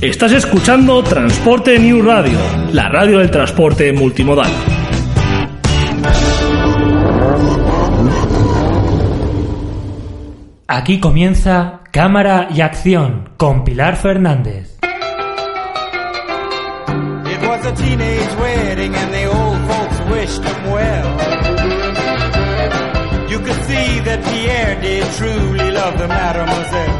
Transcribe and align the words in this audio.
Estás 0.00 0.32
escuchando 0.32 1.02
Transporte 1.02 1.78
New 1.78 2.00
Radio, 2.00 2.38
la 2.72 2.88
radio 2.88 3.18
del 3.18 3.30
transporte 3.30 3.92
multimodal. 3.92 4.50
Aquí 10.66 11.00
comienza 11.00 11.80
Cámara 11.92 12.48
y 12.50 12.62
Acción 12.62 13.28
con 13.36 13.62
Pilar 13.62 13.96
Fernández. 13.96 14.78
It 17.26 17.46
was 17.46 17.66
a 17.66 17.74
teenage 17.74 18.36
wedding 18.40 18.94
and 18.94 19.12
the 19.12 19.26
old 19.26 19.58
folks 19.68 20.00
wished 20.10 20.42
him 20.42 20.72
well. 20.72 21.10
You 23.28 23.38
could 23.40 23.62
see 23.66 24.00
that 24.06 24.24
Pierre 24.24 24.80
did 24.80 25.04
truly 25.18 25.70
love 25.72 25.98
the 25.98 26.08
mademoiselle. 26.08 26.99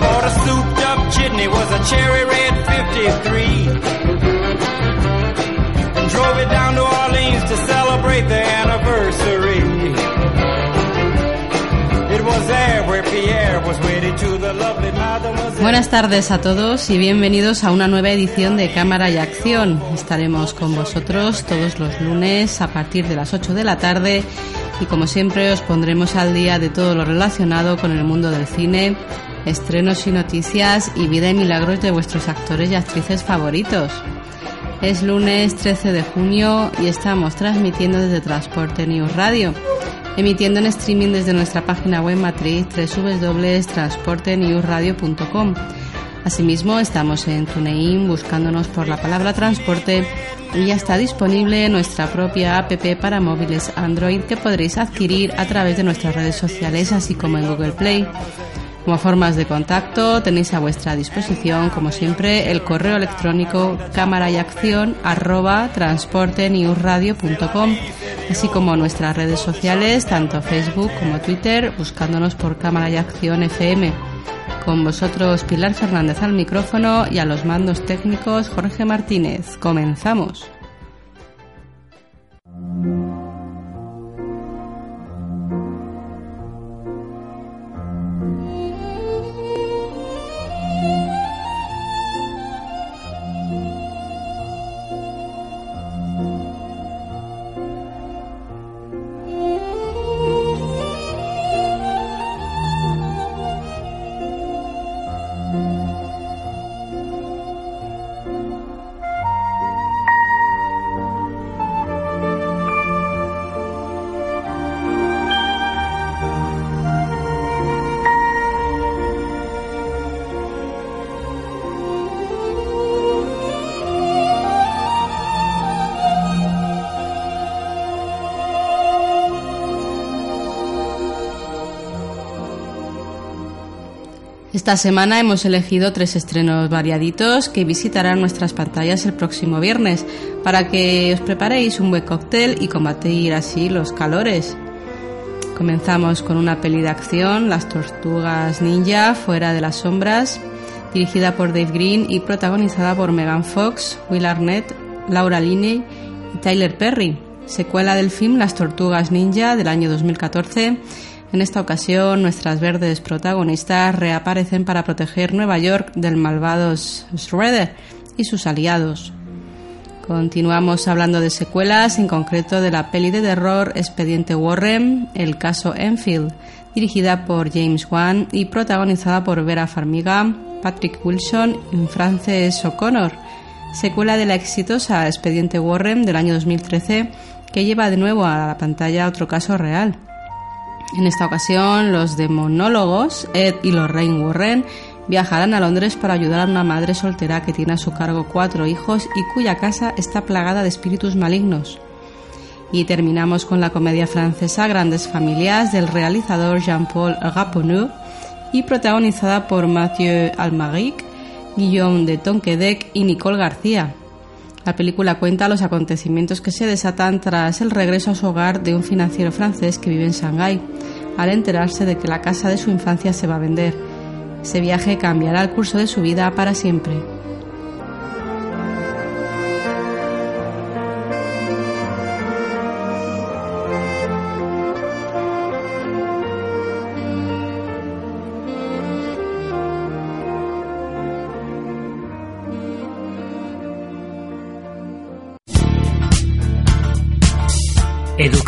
Bought 0.00 0.24
a 0.24 0.30
souped 0.44 0.80
up 0.90 1.00
chitney, 1.14 1.48
was 1.48 1.70
a 1.78 1.80
cherry 1.90 2.24
red 2.24 2.54
53. 2.66 3.44
And 5.98 6.10
drove 6.10 6.38
it 6.38 6.48
down 6.48 6.74
to 6.74 6.84
Orleans 7.00 7.44
to 7.50 7.56
celebrate 7.72 8.26
the. 8.28 8.60
Buenas 15.60 15.90
tardes 15.90 16.30
a 16.30 16.40
todos 16.40 16.88
y 16.90 16.98
bienvenidos 16.98 17.64
a 17.64 17.70
una 17.70 17.86
nueva 17.86 18.10
edición 18.10 18.56
de 18.56 18.72
Cámara 18.72 19.10
y 19.10 19.18
Acción. 19.18 19.80
Estaremos 19.94 20.54
con 20.54 20.74
vosotros 20.74 21.44
todos 21.44 21.78
los 21.78 22.00
lunes 22.00 22.60
a 22.60 22.68
partir 22.68 23.06
de 23.06 23.16
las 23.16 23.34
8 23.34 23.52
de 23.54 23.64
la 23.64 23.76
tarde 23.76 24.24
y 24.80 24.86
como 24.86 25.06
siempre 25.06 25.52
os 25.52 25.60
pondremos 25.60 26.16
al 26.16 26.32
día 26.34 26.58
de 26.58 26.70
todo 26.70 26.94
lo 26.94 27.04
relacionado 27.04 27.76
con 27.76 27.92
el 27.92 28.04
mundo 28.04 28.30
del 28.30 28.46
cine, 28.46 28.96
estrenos 29.46 30.06
y 30.06 30.10
noticias 30.10 30.92
y 30.96 31.08
vida 31.08 31.30
y 31.30 31.34
milagros 31.34 31.80
de 31.80 31.90
vuestros 31.90 32.28
actores 32.28 32.70
y 32.70 32.74
actrices 32.74 33.22
favoritos. 33.22 33.90
Es 34.82 35.02
lunes 35.02 35.56
13 35.56 35.92
de 35.92 36.02
junio 36.02 36.70
y 36.80 36.86
estamos 36.86 37.36
transmitiendo 37.36 37.98
desde 37.98 38.22
Transporte 38.22 38.86
News 38.86 39.14
Radio, 39.14 39.52
emitiendo 40.16 40.58
en 40.58 40.64
streaming 40.66 41.12
desde 41.12 41.34
nuestra 41.34 41.66
página 41.66 42.00
web 42.00 42.16
matriz 42.16 42.66
www.transportenewsradio.com. 42.74 45.54
Asimismo, 46.24 46.78
estamos 46.78 47.28
en 47.28 47.46
TuneIn 47.46 48.08
buscándonos 48.08 48.68
por 48.68 48.88
la 48.88 49.00
palabra 49.00 49.32
transporte 49.32 50.06
y 50.54 50.66
ya 50.66 50.74
está 50.74 50.96
disponible 50.96 51.68
nuestra 51.68 52.06
propia 52.06 52.56
app 52.56 52.72
para 53.00 53.20
móviles 53.20 53.72
Android 53.76 54.22
que 54.22 54.36
podréis 54.36 54.78
adquirir 54.78 55.32
a 55.36 55.46
través 55.46 55.76
de 55.76 55.84
nuestras 55.84 56.14
redes 56.14 56.36
sociales 56.36 56.92
así 56.92 57.14
como 57.14 57.38
en 57.38 57.46
Google 57.46 57.72
Play. 57.72 58.06
Como 58.84 58.98
formas 58.98 59.36
de 59.36 59.46
contacto 59.46 60.22
tenéis 60.22 60.54
a 60.54 60.58
vuestra 60.58 60.96
disposición, 60.96 61.70
como 61.70 61.92
siempre, 61.92 62.50
el 62.50 62.62
correo 62.62 62.96
electrónico 62.96 63.78
cámara 63.94 64.30
y 64.30 64.36
acción 64.36 64.96
arroba 65.04 65.68
transportenewsradio.com, 65.74 67.76
así 68.30 68.48
como 68.48 68.76
nuestras 68.76 69.16
redes 69.16 69.40
sociales, 69.40 70.06
tanto 70.06 70.40
Facebook 70.40 70.90
como 70.98 71.20
Twitter, 71.20 71.72
buscándonos 71.76 72.34
por 72.34 72.56
cámara 72.56 72.88
y 72.88 72.96
acción 72.96 73.42
FM. 73.42 73.92
Con 74.64 74.84
vosotros 74.84 75.44
Pilar 75.44 75.74
Fernández 75.74 76.22
al 76.22 76.32
micrófono 76.32 77.06
y 77.10 77.18
a 77.18 77.24
los 77.24 77.44
mandos 77.44 77.84
técnicos 77.84 78.48
Jorge 78.48 78.84
Martínez. 78.84 79.56
Comenzamos. 79.58 80.48
Esta 134.52 134.76
semana 134.76 135.20
hemos 135.20 135.44
elegido 135.44 135.92
tres 135.92 136.16
estrenos 136.16 136.68
variaditos 136.68 137.48
que 137.48 137.64
visitarán 137.64 138.18
nuestras 138.18 138.52
pantallas 138.52 139.06
el 139.06 139.12
próximo 139.12 139.60
viernes 139.60 140.04
para 140.42 140.66
que 140.66 141.14
os 141.14 141.20
preparéis 141.20 141.78
un 141.78 141.90
buen 141.90 142.02
cóctel 142.02 142.56
y 142.60 142.66
combatir 142.66 143.32
así 143.32 143.68
los 143.68 143.92
calores. 143.92 144.56
Comenzamos 145.56 146.24
con 146.24 146.36
una 146.36 146.60
peli 146.60 146.80
de 146.80 146.88
acción, 146.88 147.48
Las 147.48 147.68
Tortugas 147.68 148.60
Ninja, 148.60 149.14
Fuera 149.14 149.52
de 149.52 149.60
las 149.60 149.76
Sombras, 149.76 150.40
dirigida 150.92 151.36
por 151.36 151.50
Dave 151.50 151.70
Green 151.72 152.06
y 152.08 152.18
protagonizada 152.18 152.96
por 152.96 153.12
Megan 153.12 153.44
Fox, 153.44 154.00
Will 154.10 154.26
Arnett, 154.26 154.74
Laura 155.08 155.38
Linney 155.38 155.84
y 156.34 156.38
Tyler 156.38 156.76
Perry, 156.76 157.16
secuela 157.46 157.94
del 157.94 158.10
film 158.10 158.38
Las 158.38 158.56
Tortugas 158.56 159.12
Ninja 159.12 159.54
del 159.54 159.68
año 159.68 159.88
2014 159.88 160.76
en 161.32 161.42
esta 161.42 161.60
ocasión, 161.60 162.22
nuestras 162.22 162.60
verdes 162.60 163.00
protagonistas 163.00 163.94
reaparecen 163.94 164.64
para 164.64 164.84
proteger 164.84 165.32
Nueva 165.32 165.58
York 165.58 165.92
del 165.94 166.16
malvado 166.16 166.74
Shredder 166.74 167.74
y 168.16 168.24
sus 168.24 168.46
aliados. 168.46 169.12
Continuamos 170.06 170.88
hablando 170.88 171.20
de 171.20 171.30
secuelas, 171.30 172.00
en 172.00 172.08
concreto 172.08 172.60
de 172.60 172.72
la 172.72 172.90
peli 172.90 173.12
de 173.12 173.22
terror 173.22 173.72
Expediente 173.76 174.34
Warren, 174.34 175.08
El 175.14 175.38
caso 175.38 175.72
Enfield, 175.76 176.32
dirigida 176.74 177.24
por 177.26 177.52
James 177.52 177.86
Wan 177.88 178.26
y 178.32 178.46
protagonizada 178.46 179.22
por 179.22 179.44
Vera 179.44 179.68
Farmiga, 179.68 180.34
Patrick 180.62 180.98
Wilson 181.04 181.56
y 181.72 181.86
Frances 181.86 182.64
O'Connor, 182.64 183.12
secuela 183.72 184.16
de 184.16 184.26
la 184.26 184.34
exitosa 184.34 185.06
Expediente 185.06 185.60
Warren 185.60 186.04
del 186.04 186.16
año 186.16 186.34
2013 186.34 187.10
que 187.52 187.64
lleva 187.64 187.88
de 187.88 187.96
nuevo 187.96 188.24
a 188.24 188.46
la 188.48 188.58
pantalla 188.58 189.06
otro 189.06 189.28
caso 189.28 189.56
real. 189.56 189.96
En 190.96 191.06
esta 191.06 191.26
ocasión, 191.26 191.92
los 191.92 192.16
demonólogos, 192.16 193.28
Ed 193.32 193.54
y 193.62 193.70
Lorraine 193.70 194.24
Warren, 194.24 194.64
viajarán 195.06 195.54
a 195.54 195.60
Londres 195.60 195.96
para 195.96 196.14
ayudar 196.14 196.40
a 196.40 196.50
una 196.50 196.64
madre 196.64 196.94
soltera 196.94 197.42
que 197.42 197.52
tiene 197.52 197.74
a 197.74 197.78
su 197.78 197.92
cargo 197.92 198.26
cuatro 198.26 198.66
hijos 198.66 199.08
y 199.14 199.34
cuya 199.34 199.56
casa 199.56 199.94
está 199.96 200.22
plagada 200.22 200.62
de 200.62 200.68
espíritus 200.68 201.14
malignos. 201.14 201.78
Y 202.72 202.84
terminamos 202.84 203.44
con 203.44 203.60
la 203.60 203.70
comedia 203.70 204.06
francesa 204.06 204.66
Grandes 204.66 205.08
Familias 205.08 205.72
del 205.72 205.88
realizador 205.88 206.60
Jean-Paul 206.60 207.16
Raponneau 207.20 207.90
y 208.52 208.64
protagonizada 208.64 209.46
por 209.46 209.68
Mathieu 209.68 210.32
Almaric, 210.38 211.04
Guillaume 211.56 212.04
de 212.04 212.18
Tonquedec 212.18 212.90
y 212.94 213.04
Nicole 213.04 213.38
García. 213.38 213.94
La 214.64 214.76
película 214.76 215.18
cuenta 215.18 215.48
los 215.48 215.62
acontecimientos 215.62 216.40
que 216.40 216.50
se 216.50 216.66
desatan 216.66 217.20
tras 217.20 217.60
el 217.60 217.70
regreso 217.70 218.10
a 218.10 218.14
su 218.14 218.26
hogar 218.26 218.62
de 218.62 218.74
un 218.74 218.82
financiero 218.82 219.32
francés 219.32 219.78
que 219.78 219.90
vive 219.90 220.04
en 220.04 220.12
Shanghái, 220.12 220.60
al 221.16 221.30
enterarse 221.30 221.86
de 221.86 221.96
que 221.96 222.08
la 222.08 222.20
casa 222.20 222.48
de 222.48 222.58
su 222.58 222.70
infancia 222.70 223.12
se 223.12 223.26
va 223.26 223.36
a 223.36 223.40
vender. 223.40 223.74
Ese 224.42 224.60
viaje 224.60 224.98
cambiará 224.98 225.42
el 225.42 225.50
curso 225.50 225.78
de 225.78 225.86
su 225.86 226.02
vida 226.02 226.30
para 226.34 226.54
siempre. 226.54 226.94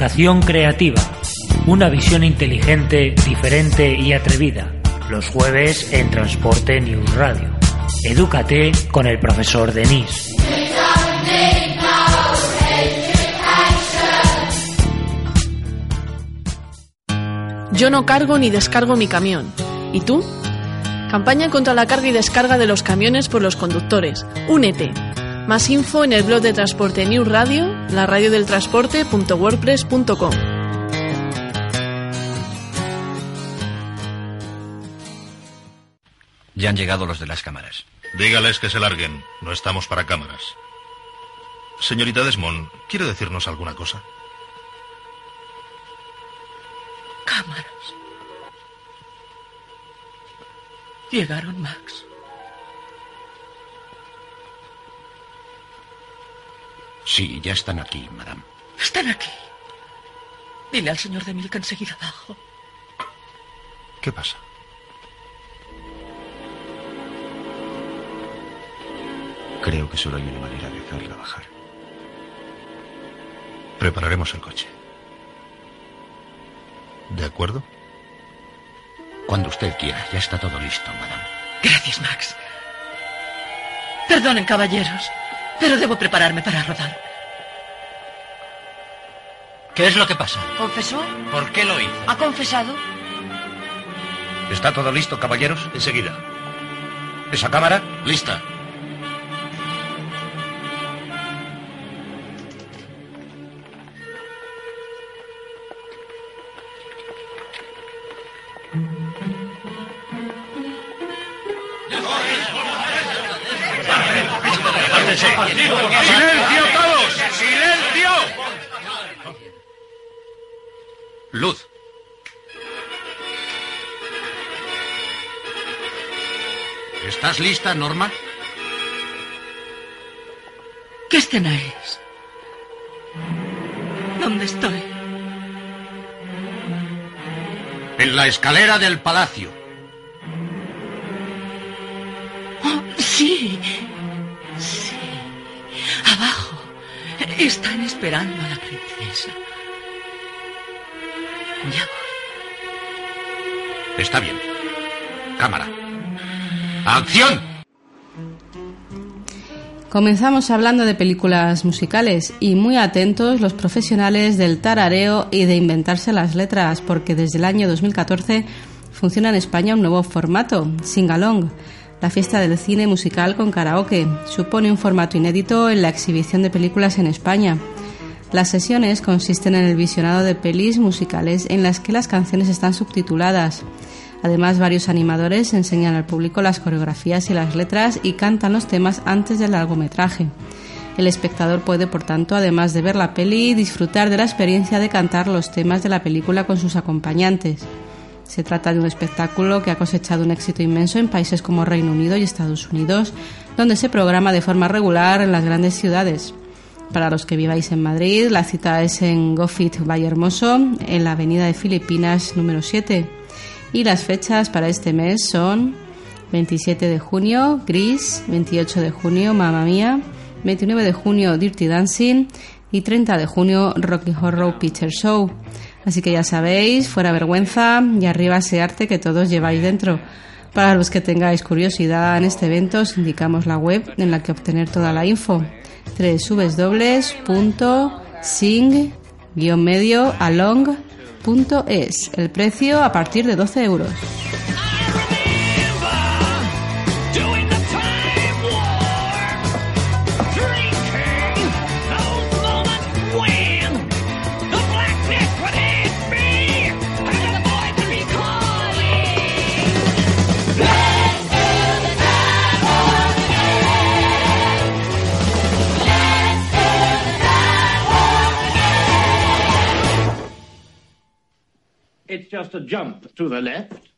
Educación 0.03 0.43
creativa. 0.43 1.01
Una 1.69 1.89
visión 1.89 2.25
inteligente, 2.25 3.15
diferente 3.25 3.95
y 3.95 4.13
atrevida. 4.13 4.67
Los 5.09 5.29
jueves 5.29 5.93
en 5.93 6.11
Transporte 6.11 6.81
News 6.81 7.15
Radio. 7.15 7.49
Edúcate 8.03 8.73
con 8.91 9.07
el 9.07 9.21
profesor 9.21 9.73
Denis. 9.73 10.35
Yo 17.71 17.89
no 17.89 18.05
cargo 18.05 18.39
ni 18.39 18.51
descargo 18.51 18.97
mi 18.97 19.07
camión. 19.07 19.53
¿Y 19.93 20.01
tú? 20.01 20.25
Campaña 21.13 21.49
contra 21.49 21.75
la 21.75 21.87
carga 21.87 22.09
y 22.09 22.13
descarga 22.13 22.59
de 22.59 22.67
los 22.67 22.83
camiones 22.83 23.29
por 23.29 23.41
los 23.41 23.55
conductores. 23.55 24.27
Únete. 24.49 25.12
Más 25.47 25.69
info 25.71 26.05
en 26.05 26.13
el 26.13 26.23
blog 26.23 26.41
de 26.41 26.53
Transporte 26.53 27.05
News 27.05 27.27
Radio, 27.27 27.67
la 27.91 28.07
radio 28.07 28.31
del 28.31 28.47
transporte.wordpress.com. 28.47 30.31
Ya 36.55 36.71
han 36.71 36.77
llegado 36.77 37.07
los 37.07 37.19
de 37.19 37.27
las 37.27 37.43
cámaras. 37.43 37.87
Dígales 38.19 38.61
que 38.61 38.71
se 38.71 38.79
larguen. 38.79 39.25
No 39.41 39.51
estamos 39.51 39.89
para 39.89 40.07
cámaras. 40.07 40.55
Señorita 41.81 42.23
Desmond, 42.23 42.69
¿quiere 42.89 43.05
decirnos 43.07 43.49
alguna 43.49 43.75
cosa? 43.75 44.01
Cámaras. 47.25 47.67
Llegaron, 51.11 51.61
Max. 51.61 52.05
Sí, 57.15 57.43
ya 57.43 57.53
están 57.53 57.79
aquí, 57.79 58.09
madame. 58.17 58.41
Están 58.81 59.07
aquí. 59.07 59.29
Dile 60.73 60.89
al 60.89 60.97
señor 60.97 61.23
de 61.27 61.35
Mil 61.35 61.51
que 61.51 61.59
enseguida 61.59 61.95
abajo. 62.01 62.35
¿Qué 64.01 64.11
pasa? 64.11 64.39
Creo 69.63 69.91
que 69.91 69.99
solo 69.99 70.17
hay 70.17 70.23
una 70.23 70.41
manera 70.41 70.71
de 70.71 70.79
hacerla 70.79 71.17
bajar. 71.17 71.45
Prepararemos 73.79 74.33
el 74.33 74.41
coche. 74.41 74.67
¿De 77.11 77.27
acuerdo? 77.27 77.63
Cuando 79.27 79.51
usted 79.51 79.77
quiera, 79.77 80.03
ya 80.11 80.19
está 80.19 80.41
todo 80.41 80.59
listo, 80.59 80.91
madame. 80.95 81.25
Gracias, 81.63 82.01
Max. 82.01 82.35
Perdonen, 84.09 84.47
caballeros, 84.47 85.11
pero 85.63 85.77
debo 85.77 85.95
prepararme 85.95 86.43
para 86.43 86.65
rodar. 86.65 86.99
¿Qué 89.77 89.87
es 89.87 89.95
lo 89.95 90.09
que 90.09 90.17
pasa? 90.17 90.41
¿Confesó? 90.59 91.01
¿Por 91.31 91.53
qué 91.53 91.65
lo 91.65 91.79
hizo? 91.79 92.03
¿Ha 92.09 92.17
confesado? 92.17 92.75
¿Está 94.51 94.73
todo 94.73 94.91
listo, 94.91 95.21
caballeros? 95.21 95.71
Enseguida. 95.73 96.13
¿Esa 97.31 97.49
cámara? 97.49 97.81
Lista. 98.05 98.43
¿Estás 127.33 127.47
lista, 127.47 127.75
Norma? 127.75 128.13
¿Qué 131.09 131.17
escena 131.17 131.55
es? 131.55 131.99
¿Dónde 134.21 134.45
estoy? 134.45 134.83
En 137.97 138.17
la 138.17 138.27
escalera 138.27 138.79
del 138.79 139.01
palacio. 139.01 139.51
Oh, 142.65 142.83
sí. 142.99 143.59
Sí. 144.59 144.93
Abajo. 146.15 146.59
Están 147.39 147.83
esperando 147.83 148.37
a 148.45 148.49
la 148.51 148.57
princesa. 148.57 149.31
Ya 151.73 151.87
voy. 151.87 151.97
Está 153.97 154.21
bien. 154.21 154.39
Cámara. 155.39 155.82
¡Acción! 156.85 157.41
Comenzamos 159.89 160.51
hablando 160.51 160.85
de 160.85 160.95
películas 160.95 161.65
musicales 161.65 162.33
y 162.41 162.55
muy 162.57 162.77
atentos 162.77 163.41
los 163.41 163.53
profesionales 163.53 164.37
del 164.37 164.59
tarareo 164.59 165.29
y 165.31 165.45
de 165.45 165.55
inventarse 165.55 166.13
las 166.13 166.35
letras, 166.35 166.81
porque 166.81 167.15
desde 167.15 167.39
el 167.39 167.45
año 167.45 167.69
2014 167.69 168.45
funciona 168.91 169.29
en 169.29 169.37
España 169.37 169.75
un 169.75 169.83
nuevo 169.83 170.03
formato, 170.03 170.71
Singalong, 170.83 171.51
la 172.01 172.11
fiesta 172.11 172.41
del 172.41 172.59
cine 172.59 172.89
musical 172.89 173.37
con 173.37 173.53
karaoke. 173.53 174.09
Supone 174.27 174.71
un 174.71 174.79
formato 174.79 175.17
inédito 175.17 175.71
en 175.71 175.83
la 175.83 175.89
exhibición 175.89 176.43
de 176.43 176.51
películas 176.51 176.99
en 176.99 177.07
España. 177.07 177.59
Las 178.33 178.49
sesiones 178.49 179.03
consisten 179.03 179.55
en 179.55 179.67
el 179.67 179.77
visionado 179.77 180.25
de 180.25 180.35
pelis 180.35 180.79
musicales 180.79 181.47
en 181.49 181.63
las 181.63 181.79
que 181.79 181.93
las 181.93 182.09
canciones 182.09 182.49
están 182.49 182.75
subtituladas. 182.75 183.63
Además, 184.23 184.59
varios 184.59 184.89
animadores 184.89 185.53
enseñan 185.53 185.95
al 185.95 186.07
público 186.07 186.43
las 186.43 186.61
coreografías 186.61 187.29
y 187.29 187.35
las 187.35 187.57
letras 187.57 187.99
y 188.03 188.13
cantan 188.13 188.53
los 188.53 188.67
temas 188.67 189.03
antes 189.05 189.39
del 189.39 189.53
largometraje. 189.53 190.29
El 190.97 191.07
espectador 191.07 191.63
puede, 191.63 191.87
por 191.87 192.05
tanto, 192.05 192.37
además 192.37 192.75
de 192.75 192.83
ver 192.83 192.97
la 192.97 193.15
peli, 193.15 193.55
disfrutar 193.55 194.11
de 194.11 194.19
la 194.19 194.25
experiencia 194.25 194.79
de 194.79 194.89
cantar 194.89 195.27
los 195.27 195.51
temas 195.51 195.83
de 195.83 195.89
la 195.89 196.03
película 196.03 196.45
con 196.45 196.59
sus 196.59 196.77
acompañantes. 196.77 197.63
Se 198.25 198.45
trata 198.45 198.73
de 198.73 198.81
un 198.81 198.87
espectáculo 198.87 199.63
que 199.63 199.71
ha 199.71 199.79
cosechado 199.79 200.23
un 200.23 200.31
éxito 200.31 200.63
inmenso 200.63 200.99
en 200.99 201.09
países 201.09 201.43
como 201.43 201.65
Reino 201.65 201.93
Unido 201.93 202.17
y 202.17 202.23
Estados 202.23 202.71
Unidos, 202.71 203.13
donde 203.57 203.77
se 203.77 203.89
programa 203.89 204.33
de 204.33 204.43
forma 204.43 204.69
regular 204.69 205.23
en 205.23 205.33
las 205.33 205.45
grandes 205.45 205.75
ciudades. 205.75 206.35
Para 206.93 207.11
los 207.11 207.25
que 207.25 207.37
viváis 207.37 207.73
en 207.73 207.83
Madrid, 207.83 208.29
la 208.31 208.45
cita 208.45 208.83
es 208.83 209.01
en 209.01 209.35
Gofit 209.35 209.79
Valle 209.81 210.07
Hermoso, 210.07 210.57
en 210.87 211.05
la 211.05 211.13
avenida 211.13 211.47
de 211.47 211.55
Filipinas 211.55 212.37
número 212.37 212.61
7. 212.61 213.22
Y 213.73 213.85
las 213.85 214.05
fechas 214.05 214.51
para 214.51 214.69
este 214.69 214.93
mes 214.93 215.29
son 215.31 215.75
27 216.33 216.89
de 216.89 216.99
junio, 216.99 217.61
Gris, 217.67 218.23
28 218.29 218.81
de 218.81 218.91
junio, 218.91 219.35
Mamma 219.35 219.65
Mía, 219.65 220.01
29 220.45 220.85
de 220.85 220.93
junio, 220.93 221.39
Dirty 221.39 221.67
Dancing 221.67 222.27
y 222.71 222.83
30 222.83 223.17
de 223.17 223.27
junio, 223.27 223.75
Rocky 223.77 224.15
Horror 224.19 224.59
Picture 224.59 224.91
Show. 224.91 225.31
Así 225.85 226.03
que 226.03 226.13
ya 226.13 226.23
sabéis, 226.23 226.89
fuera 226.89 227.13
vergüenza 227.13 227.83
y 228.01 228.07
arriba 228.07 228.39
ese 228.39 228.61
arte 228.61 228.87
que 228.87 228.99
todos 228.99 229.31
lleváis 229.31 229.63
dentro. 229.63 230.01
Para 230.53 230.75
los 230.75 230.91
que 230.91 231.01
tengáis 231.01 231.43
curiosidad 231.43 232.19
en 232.19 232.25
este 232.25 232.47
evento, 232.47 232.81
os 232.81 232.99
indicamos 232.99 233.47
la 233.47 233.57
web 233.57 233.95
en 233.97 234.11
la 234.11 234.23
que 234.23 234.33
obtener 234.33 234.69
toda 234.69 234.93
la 234.93 235.07
info 235.07 235.43
www.sing-along.es. 241.25 242.11
El 242.15 242.31
precio 242.31 242.83
a 242.83 242.93
partir 242.93 243.27
de 243.27 243.37
12 243.37 243.65
euros. 243.65 243.89
It's 272.15 272.29
just 272.29 272.53
a 272.53 272.61
jump 272.61 273.17
to 273.17 273.27
the 273.27 273.41
left. 273.41 273.89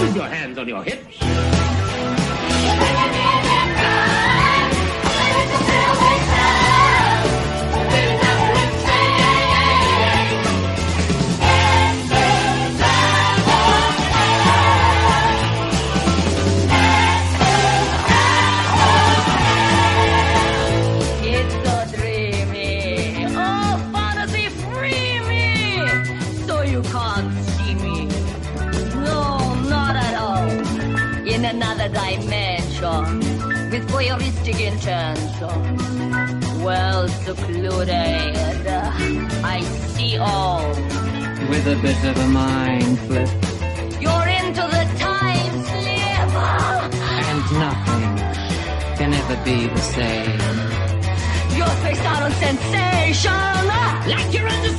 With 0.00 0.16
your 0.16 0.24
hands 0.26 0.56
on 0.56 0.66
your 0.66 0.82
hips. 0.82 1.51
Voyeuristic. 34.82 36.62
Well 36.62 37.08
secluded. 37.08 38.36
I 39.44 39.60
see 39.94 40.16
all. 40.16 40.68
With 41.48 41.66
a 41.66 41.78
bit 41.82 42.04
of 42.04 42.16
a 42.16 42.26
mind 42.28 42.98
flip. 43.00 43.28
You're 44.00 44.28
into 44.28 44.62
the 44.62 44.84
time 44.98 45.62
slip. 45.64 46.32
And 47.28 47.42
nothing 47.58 48.16
can 48.96 49.12
ever 49.14 49.36
be 49.44 49.66
the 49.66 49.80
same. 49.80 50.40
You're 51.56 51.74
spaced 51.80 52.04
out 52.04 52.22
on 52.22 52.32
sensation. 52.32 53.32
Like 54.06 54.32
you're 54.34 54.48
under 54.48 54.72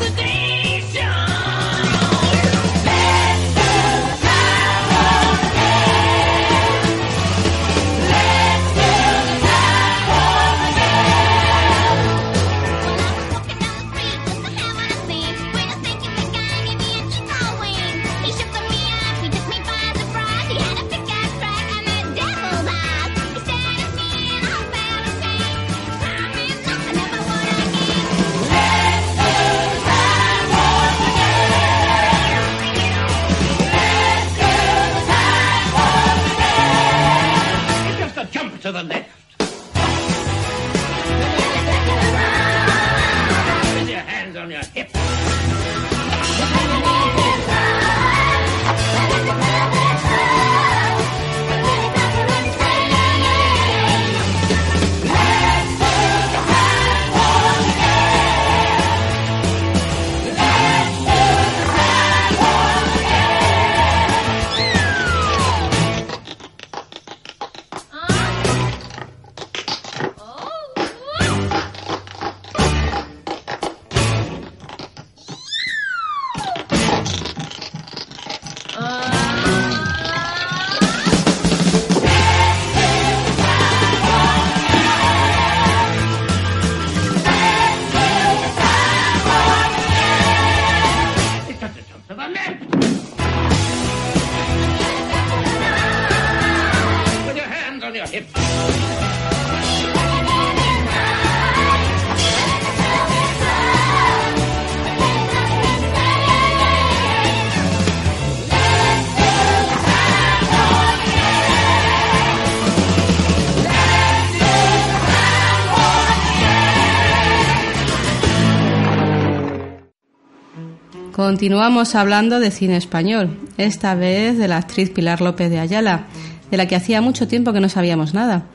Continuamos 121.34 121.96
hablando 121.96 122.40
de 122.40 122.52
cine 122.52 122.78
español, 122.78 123.40
esta 123.58 123.96
vez 123.96 124.38
de 124.38 124.48
la 124.48 124.58
actriz 124.58 124.92
Pilar 124.92 125.20
López 125.20 125.50
de 125.50 125.58
Ayala, 125.58 126.06
de 126.52 126.58
la 126.58 126.68
que 126.68 126.76
hacía 126.76 127.02
mucho 127.02 127.28
tiempo 127.28 127.54
que 127.54 127.60
no 127.60 127.70
sabíamos 127.70 128.14
nada. 128.14 128.46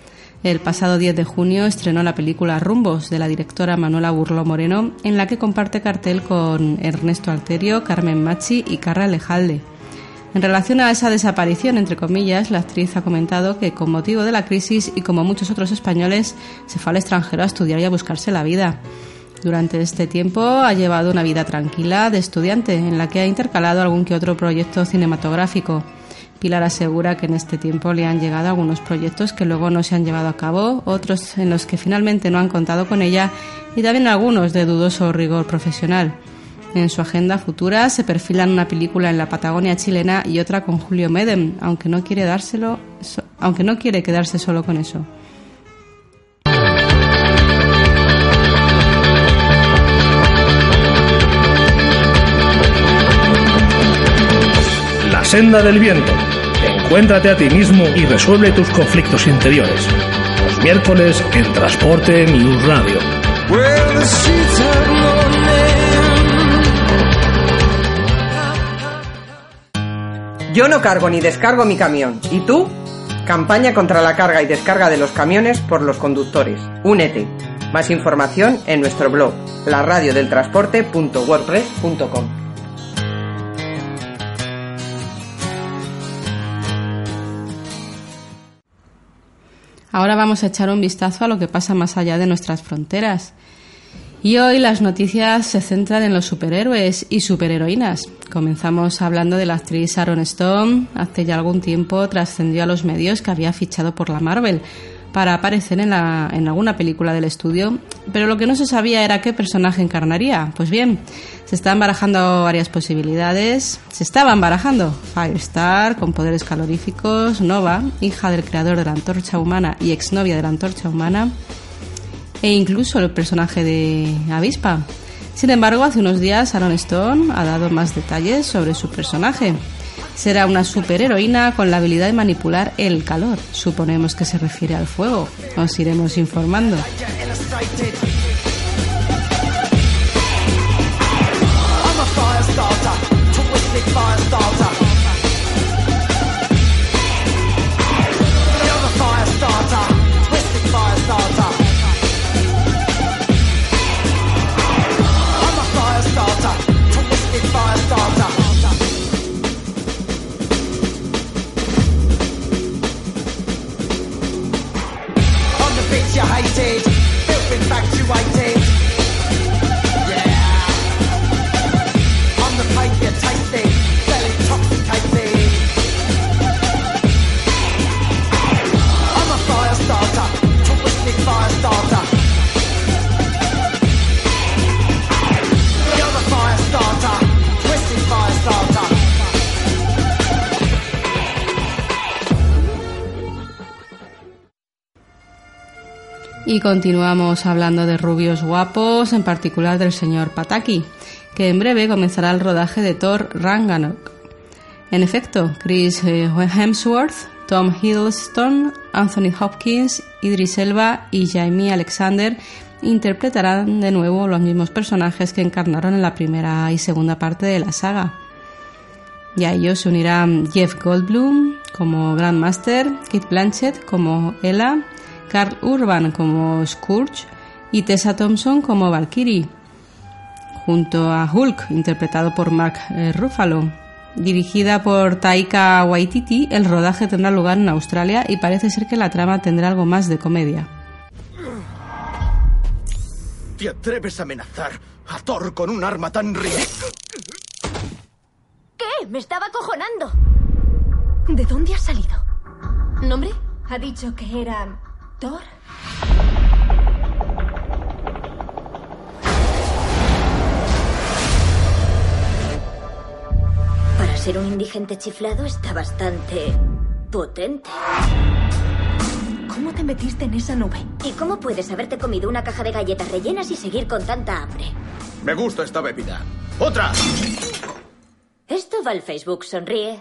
El 0.45 0.61
pasado 0.61 0.97
10 0.97 1.17
de 1.17 1.25
junio 1.25 1.67
estrenó 1.67 2.05
la 2.05 2.15
película 2.15 2.61
Rumbos 2.61 3.11
de 3.11 3.19
la 3.19 3.27
directora 3.27 3.77
Manuela 3.77 4.13
Burlo 4.13 4.45
Moreno, 4.45 4.93
en 5.03 5.17
la 5.17 5.27
que 5.27 5.39
comparte 5.39 5.81
cartel 5.81 6.23
con 6.23 6.79
Ernesto 6.81 7.33
Alterio, 7.33 7.83
Carmen 7.83 8.23
Machi 8.23 8.65
y 8.65 8.77
Carla 8.77 9.09
Lejalde. 9.09 9.61
En 10.35 10.43
relación 10.43 10.81
a 10.81 10.93
esa 10.93 11.11
desaparición, 11.11 11.79
entre 11.79 11.97
comillas, 11.97 12.53
la 12.53 12.61
actriz 12.61 12.97
ha 12.97 13.03
comentado 13.03 13.59
que 13.59 13.73
con 13.73 13.91
motivo 13.91 14.23
de 14.23 14.31
la 14.31 14.45
crisis 14.45 14.93
y 14.95 15.01
como 15.01 15.25
muchos 15.25 15.51
otros 15.51 15.73
españoles, 15.73 16.37
se 16.67 16.79
fue 16.79 16.91
al 16.91 16.99
extranjero 16.99 17.43
a 17.43 17.47
estudiar 17.47 17.81
y 17.81 17.85
a 17.85 17.91
buscarse 17.91 18.31
la 18.31 18.45
vida. 18.45 18.79
Durante 19.42 19.80
este 19.80 20.07
tiempo 20.07 20.40
ha 20.40 20.73
llevado 20.73 21.11
una 21.11 21.23
vida 21.23 21.45
tranquila 21.45 22.11
de 22.11 22.18
estudiante, 22.18 22.75
en 22.75 22.99
la 22.99 23.09
que 23.09 23.21
ha 23.21 23.26
intercalado 23.26 23.80
algún 23.80 24.04
que 24.04 24.14
otro 24.14 24.37
proyecto 24.37 24.85
cinematográfico. 24.85 25.85
Pilar 26.40 26.62
asegura 26.62 27.16
que 27.16 27.26
en 27.26 27.35
este 27.35 27.59
tiempo 27.59 27.92
le 27.92 28.04
han 28.04 28.21
llegado 28.21 28.49
algunos 28.49 28.80
proyectos 28.80 29.33
que 29.33 29.45
luego 29.45 29.71
no 29.71 29.83
se 29.83 29.95
han 29.95 30.04
llevado 30.04 30.28
a 30.28 30.37
cabo, 30.37 30.83
otros 30.87 31.38
en 31.38 31.50
los 31.50 31.66
que 31.66 31.76
finalmente 31.76 32.30
no 32.30 32.38
han 32.38 32.49
contado 32.49 32.88
con 32.88 33.02
ella 33.02 33.30
y 33.76 33.83
también 33.83 34.07
algunos 34.07 34.52
de 34.52 34.64
dudoso 34.64 35.12
rigor 35.12 35.47
profesional. 35.47 36.14
En 36.75 36.90
su 36.90 37.00
agenda 37.00 37.38
futura 37.38 37.88
se 37.90 38.04
perfilan 38.04 38.50
una 38.50 38.68
película 38.68 39.11
en 39.11 39.18
la 39.18 39.28
Patagonia 39.28 39.76
chilena 39.76 40.23
y 40.26 40.38
otra 40.38 40.64
con 40.64 40.78
Julio 40.78 41.11
Medem, 41.11 41.54
aunque 41.61 41.88
no 41.88 42.04
quiere 42.04 42.25
dárselo, 42.25 42.78
aunque 43.40 43.64
no 43.64 43.78
quiere 43.78 44.02
quedarse 44.02 44.38
solo 44.38 44.62
con 44.62 44.76
eso. 44.76 45.04
Senda 55.29 55.63
del 55.63 55.79
viento. 55.79 56.11
Encuéntrate 56.67 57.29
a 57.29 57.37
ti 57.37 57.51
mismo 57.51 57.85
y 57.95 58.07
resuelve 58.07 58.51
tus 58.53 58.71
conflictos 58.71 59.27
interiores. 59.27 59.87
Los 60.43 60.65
miércoles 60.65 61.23
en 61.35 61.53
Transporte 61.53 62.25
News 62.25 62.65
Radio. 62.65 62.99
Yo 70.55 70.67
no 70.67 70.81
cargo 70.81 71.11
ni 71.11 71.21
descargo 71.21 71.67
mi 71.67 71.77
camión. 71.77 72.19
¿Y 72.31 72.41
tú? 72.41 72.67
Campaña 73.27 73.75
contra 73.75 74.01
la 74.01 74.17
carga 74.17 74.41
y 74.41 74.47
descarga 74.47 74.89
de 74.89 74.97
los 74.97 75.11
camiones 75.11 75.61
por 75.61 75.83
los 75.83 75.99
conductores. 75.99 76.59
Únete. 76.85 77.29
Más 77.71 77.91
información 77.91 78.59
en 78.67 78.81
nuestro 78.81 79.11
blog, 79.11 79.35
laradiodeltransporte.wordpress.com. 79.67 82.38
Ahora 89.90 90.16
vamos 90.16 90.42
a 90.42 90.49
echar 90.49 90.71
un 90.71 90.80
vistazo 90.80 91.25
a 91.25 91.28
lo 91.28 91.38
que 91.38 91.49
pasa 91.49 91.75
más 91.75 91.97
allá 91.97 92.18
de 92.18 92.26
nuestras 92.26 92.62
fronteras. 92.62 93.33
Y 94.23 94.38
hoy 94.38 94.59
las 94.59 94.83
noticias 94.83 95.47
se 95.47 95.61
centran 95.61 96.02
en 96.02 96.12
los 96.12 96.25
superhéroes 96.25 97.07
y 97.09 97.21
superheroínas. 97.21 98.09
Comenzamos 98.33 99.00
hablando 99.00 99.37
de 99.37 99.47
la 99.47 99.54
actriz 99.54 99.97
Sharon 99.97 100.18
Stone. 100.21 100.88
Hace 100.95 101.25
ya 101.25 101.37
algún 101.37 101.61
tiempo 101.61 102.09
trascendió 102.09 102.64
a 102.64 102.66
los 102.66 102.85
medios 102.85 103.23
que 103.23 103.30
había 103.30 103.52
fichado 103.52 103.95
por 103.95 104.11
la 104.11 104.18
Marvel, 104.18 104.61
para 105.12 105.35
aparecer 105.35 105.81
en, 105.81 105.91
la- 105.91 106.29
en 106.33 106.47
alguna 106.49 106.77
película 106.77 107.12
del 107.12 107.25
estudio, 107.25 107.79
pero 108.12 108.27
lo 108.27 108.37
que 108.37 108.47
no 108.47 108.55
se 108.55 108.67
sabía 108.67 109.05
era 109.05 109.21
qué 109.21 109.33
personaje 109.33 109.83
encarnaría. 109.83 110.53
Pues 110.55 110.71
bien, 110.71 110.99
se 111.47 111.55
estaban 111.55 111.79
barajando 111.81 112.43
varias 112.45 112.69
posibilidades. 112.69 113.81
Se 113.91 114.05
estaban 114.05 114.41
barajando 114.41 114.95
Firestar, 115.15 115.97
con 115.97 116.12
poderes 116.12 116.45
caloríficos, 116.45 117.41
Nova, 117.41 117.83
hija 118.00 118.31
del 118.31 118.45
creador 118.45 118.77
de 118.77 118.85
la 118.85 118.93
antorcha 118.93 119.38
humana 119.38 119.77
y 119.81 119.93
exnovia 119.93 120.37
de 120.37 120.43
la 120.43 120.49
antorcha 120.49 120.88
humana, 120.88 121.31
e 122.43 122.53
incluso 122.53 122.99
el 122.99 123.11
personaje 123.11 123.65
de 123.65 124.15
Avispa. 124.31 124.81
Sin 125.35 125.50
embargo, 125.50 125.85
hace 125.85 126.00
unos 126.00 126.21
días 126.21 126.55
Aaron 126.55 126.73
Stone 126.73 127.33
ha 127.35 127.45
dado 127.45 127.71
más 127.71 127.95
detalles 127.95 128.45
sobre 128.47 128.75
su 128.75 128.88
personaje. 128.91 129.55
Será 130.19 130.47
una 130.47 130.65
superheroína 130.65 131.55
con 131.55 131.71
la 131.71 131.77
habilidad 131.77 132.07
de 132.07 132.13
manipular 132.13 132.73
el 132.77 133.05
calor. 133.05 133.39
Suponemos 133.53 134.17
que 134.17 134.25
se 134.25 134.37
refiere 134.37 134.75
al 134.75 134.89
fuego. 134.89 135.29
Os 135.57 135.79
iremos 135.79 136.19
informando. 136.19 136.77
Y 196.59 196.61
continuamos 196.61 197.47
hablando 197.47 197.87
de 197.87 197.97
rubios 197.97 198.43
guapos, 198.43 199.12
en 199.12 199.23
particular 199.23 199.79
del 199.79 199.93
señor 199.93 200.31
Pataki, 200.31 200.85
que 201.37 201.50
en 201.50 201.61
breve 201.61 201.87
comenzará 201.87 202.33
el 202.33 202.41
rodaje 202.41 202.83
de 202.83 202.95
Thor 202.95 203.29
Ragnarok. 203.33 204.11
En 204.91 205.05
efecto, 205.05 205.53
Chris 205.61 206.03
eh, 206.03 206.29
Hemsworth, 206.29 207.15
Tom 207.47 207.73
Hiddleston, 207.81 208.75
Anthony 208.93 209.33
Hopkins, 209.38 210.03
Idris 210.21 210.59
Elba 210.59 211.07
y 211.12 211.29
Jamie 211.29 211.73
Alexander 211.73 212.37
interpretarán 212.83 213.81
de 213.81 213.93
nuevo 213.93 214.27
los 214.27 214.41
mismos 214.41 214.71
personajes 214.71 215.33
que 215.33 215.43
encarnaron 215.43 215.95
en 215.95 216.03
la 216.03 216.17
primera 216.17 216.73
y 216.73 216.79
segunda 216.79 217.21
parte 217.21 217.47
de 217.47 217.61
la 217.61 217.71
saga. 217.71 218.15
Y 219.37 219.45
a 219.45 219.53
ellos 219.53 219.79
se 219.79 219.90
unirán 219.90 220.51
Jeff 220.51 220.75
Goldblum 220.83 221.55
como 221.73 222.16
Grandmaster, 222.16 222.90
Kate 223.12 223.29
Blanchett 223.31 223.85
como 223.85 224.35
Ella, 224.42 224.83
Carl 225.29 225.57
Urban 225.62 226.11
como 226.11 226.67
Scourge 226.67 227.27
y 227.71 227.83
Tessa 227.83 228.17
Thompson 228.17 228.62
como 228.62 228.91
Valkyrie, 228.91 229.49
junto 230.64 231.11
a 231.11 231.31
Hulk, 231.33 231.71
interpretado 231.71 232.35
por 232.35 232.51
Mark 232.51 232.79
eh, 232.91 233.12
Ruffalo. 233.12 233.71
Dirigida 234.17 234.83
por 234.83 235.17
Taika 235.17 235.85
Waititi, 235.85 236.49
el 236.51 236.64
rodaje 236.64 237.07
tendrá 237.07 237.31
lugar 237.31 237.59
en 237.59 237.69
Australia 237.69 238.25
y 238.29 238.38
parece 238.38 238.69
ser 238.71 238.87
que 238.87 238.97
la 238.97 239.11
trama 239.11 239.41
tendrá 239.41 239.69
algo 239.69 239.87
más 239.87 240.09
de 240.09 240.19
comedia. 240.19 240.67
¿Te 243.57 243.69
atreves 243.69 244.19
a 244.19 244.23
amenazar 244.23 244.73
a 245.09 245.19
Thor 245.21 245.55
con 245.55 245.71
un 245.71 245.85
arma 245.85 246.11
tan 246.11 246.35
ridícula? 246.35 246.93
¿Qué? 248.77 249.07
Me 249.09 249.19
estaba 249.19 249.47
acojonando. 249.47 250.12
¿De 251.29 251.45
dónde 251.45 251.75
has 251.75 251.83
salido? 251.83 252.25
¿Nombre? 253.03 253.31
Ha 253.69 253.79
dicho 253.79 254.14
que 254.14 254.41
era 254.41 254.79
Thor. 255.18 255.40
Para 263.98 264.16
ser 264.16 264.38
un 264.38 264.46
indigente 264.46 264.96
chiflado 264.96 265.44
está 265.44 265.72
bastante 265.72 266.57
potente. 267.11 267.68
¿Cómo 269.48 269.72
te 269.72 269.83
metiste 269.83 270.26
en 270.26 270.35
esa 270.35 270.54
nube? 270.54 270.78
¿Y 271.04 271.11
cómo 271.12 271.40
puedes 271.40 271.68
haberte 271.72 271.98
comido 271.98 272.28
una 272.28 272.44
caja 272.44 272.62
de 272.62 272.70
galletas 272.70 273.11
rellenas 273.11 273.50
y 273.50 273.57
seguir 273.57 273.88
con 273.88 274.04
tanta 274.07 274.42
hambre? 274.42 274.66
Me 275.24 275.35
gusta 275.35 275.64
esta 275.64 275.81
bebida. 275.81 276.20
¡Otra! 276.61 276.92
Esto 278.46 278.76
va 278.87 278.92
al 278.92 279.02
Facebook, 279.02 279.44
sonríe. 279.44 280.00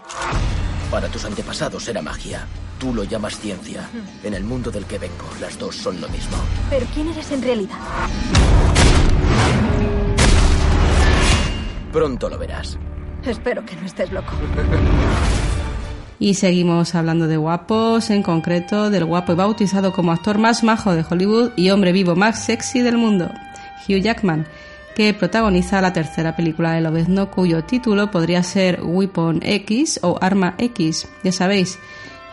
Para 0.92 1.08
tus 1.08 1.24
antepasados 1.24 1.88
era 1.88 2.00
magia. 2.02 2.46
Tú 2.78 2.94
lo 2.94 3.02
llamas 3.02 3.38
ciencia. 3.38 3.88
En 4.22 4.34
el 4.34 4.44
mundo 4.44 4.70
del 4.70 4.84
que 4.84 4.98
vengo, 4.98 5.28
las 5.40 5.58
dos 5.58 5.74
son 5.74 6.00
lo 6.00 6.08
mismo. 6.10 6.36
¿Pero 6.70 6.86
quién 6.94 7.08
eres 7.08 7.32
en 7.32 7.42
realidad? 7.42 7.76
Pronto 11.92 12.28
lo 12.28 12.38
verás. 12.38 12.78
Espero 13.24 13.64
que 13.64 13.74
no 13.74 13.84
estés 13.84 14.12
loco. 14.12 14.32
Y 16.20 16.34
seguimos 16.34 16.94
hablando 16.94 17.26
de 17.26 17.36
guapos, 17.36 18.10
en 18.10 18.22
concreto 18.22 18.90
del 18.90 19.04
guapo 19.04 19.32
y 19.32 19.36
bautizado 19.36 19.92
como 19.92 20.12
actor 20.12 20.38
más 20.38 20.62
majo 20.62 20.94
de 20.94 21.04
Hollywood 21.08 21.50
y 21.56 21.70
hombre 21.70 21.90
vivo 21.92 22.14
más 22.14 22.44
sexy 22.44 22.80
del 22.80 22.96
mundo, 22.96 23.30
Hugh 23.88 24.02
Jackman, 24.02 24.46
que 24.94 25.14
protagoniza 25.14 25.80
la 25.80 25.92
tercera 25.92 26.34
película 26.34 26.72
de 26.72 26.80
Lobezno, 26.80 27.30
cuyo 27.30 27.62
título 27.64 28.10
podría 28.10 28.42
ser 28.42 28.80
Weapon 28.82 29.40
X 29.42 30.00
o 30.02 30.18
Arma 30.20 30.54
X, 30.58 31.08
ya 31.22 31.30
sabéis, 31.30 31.78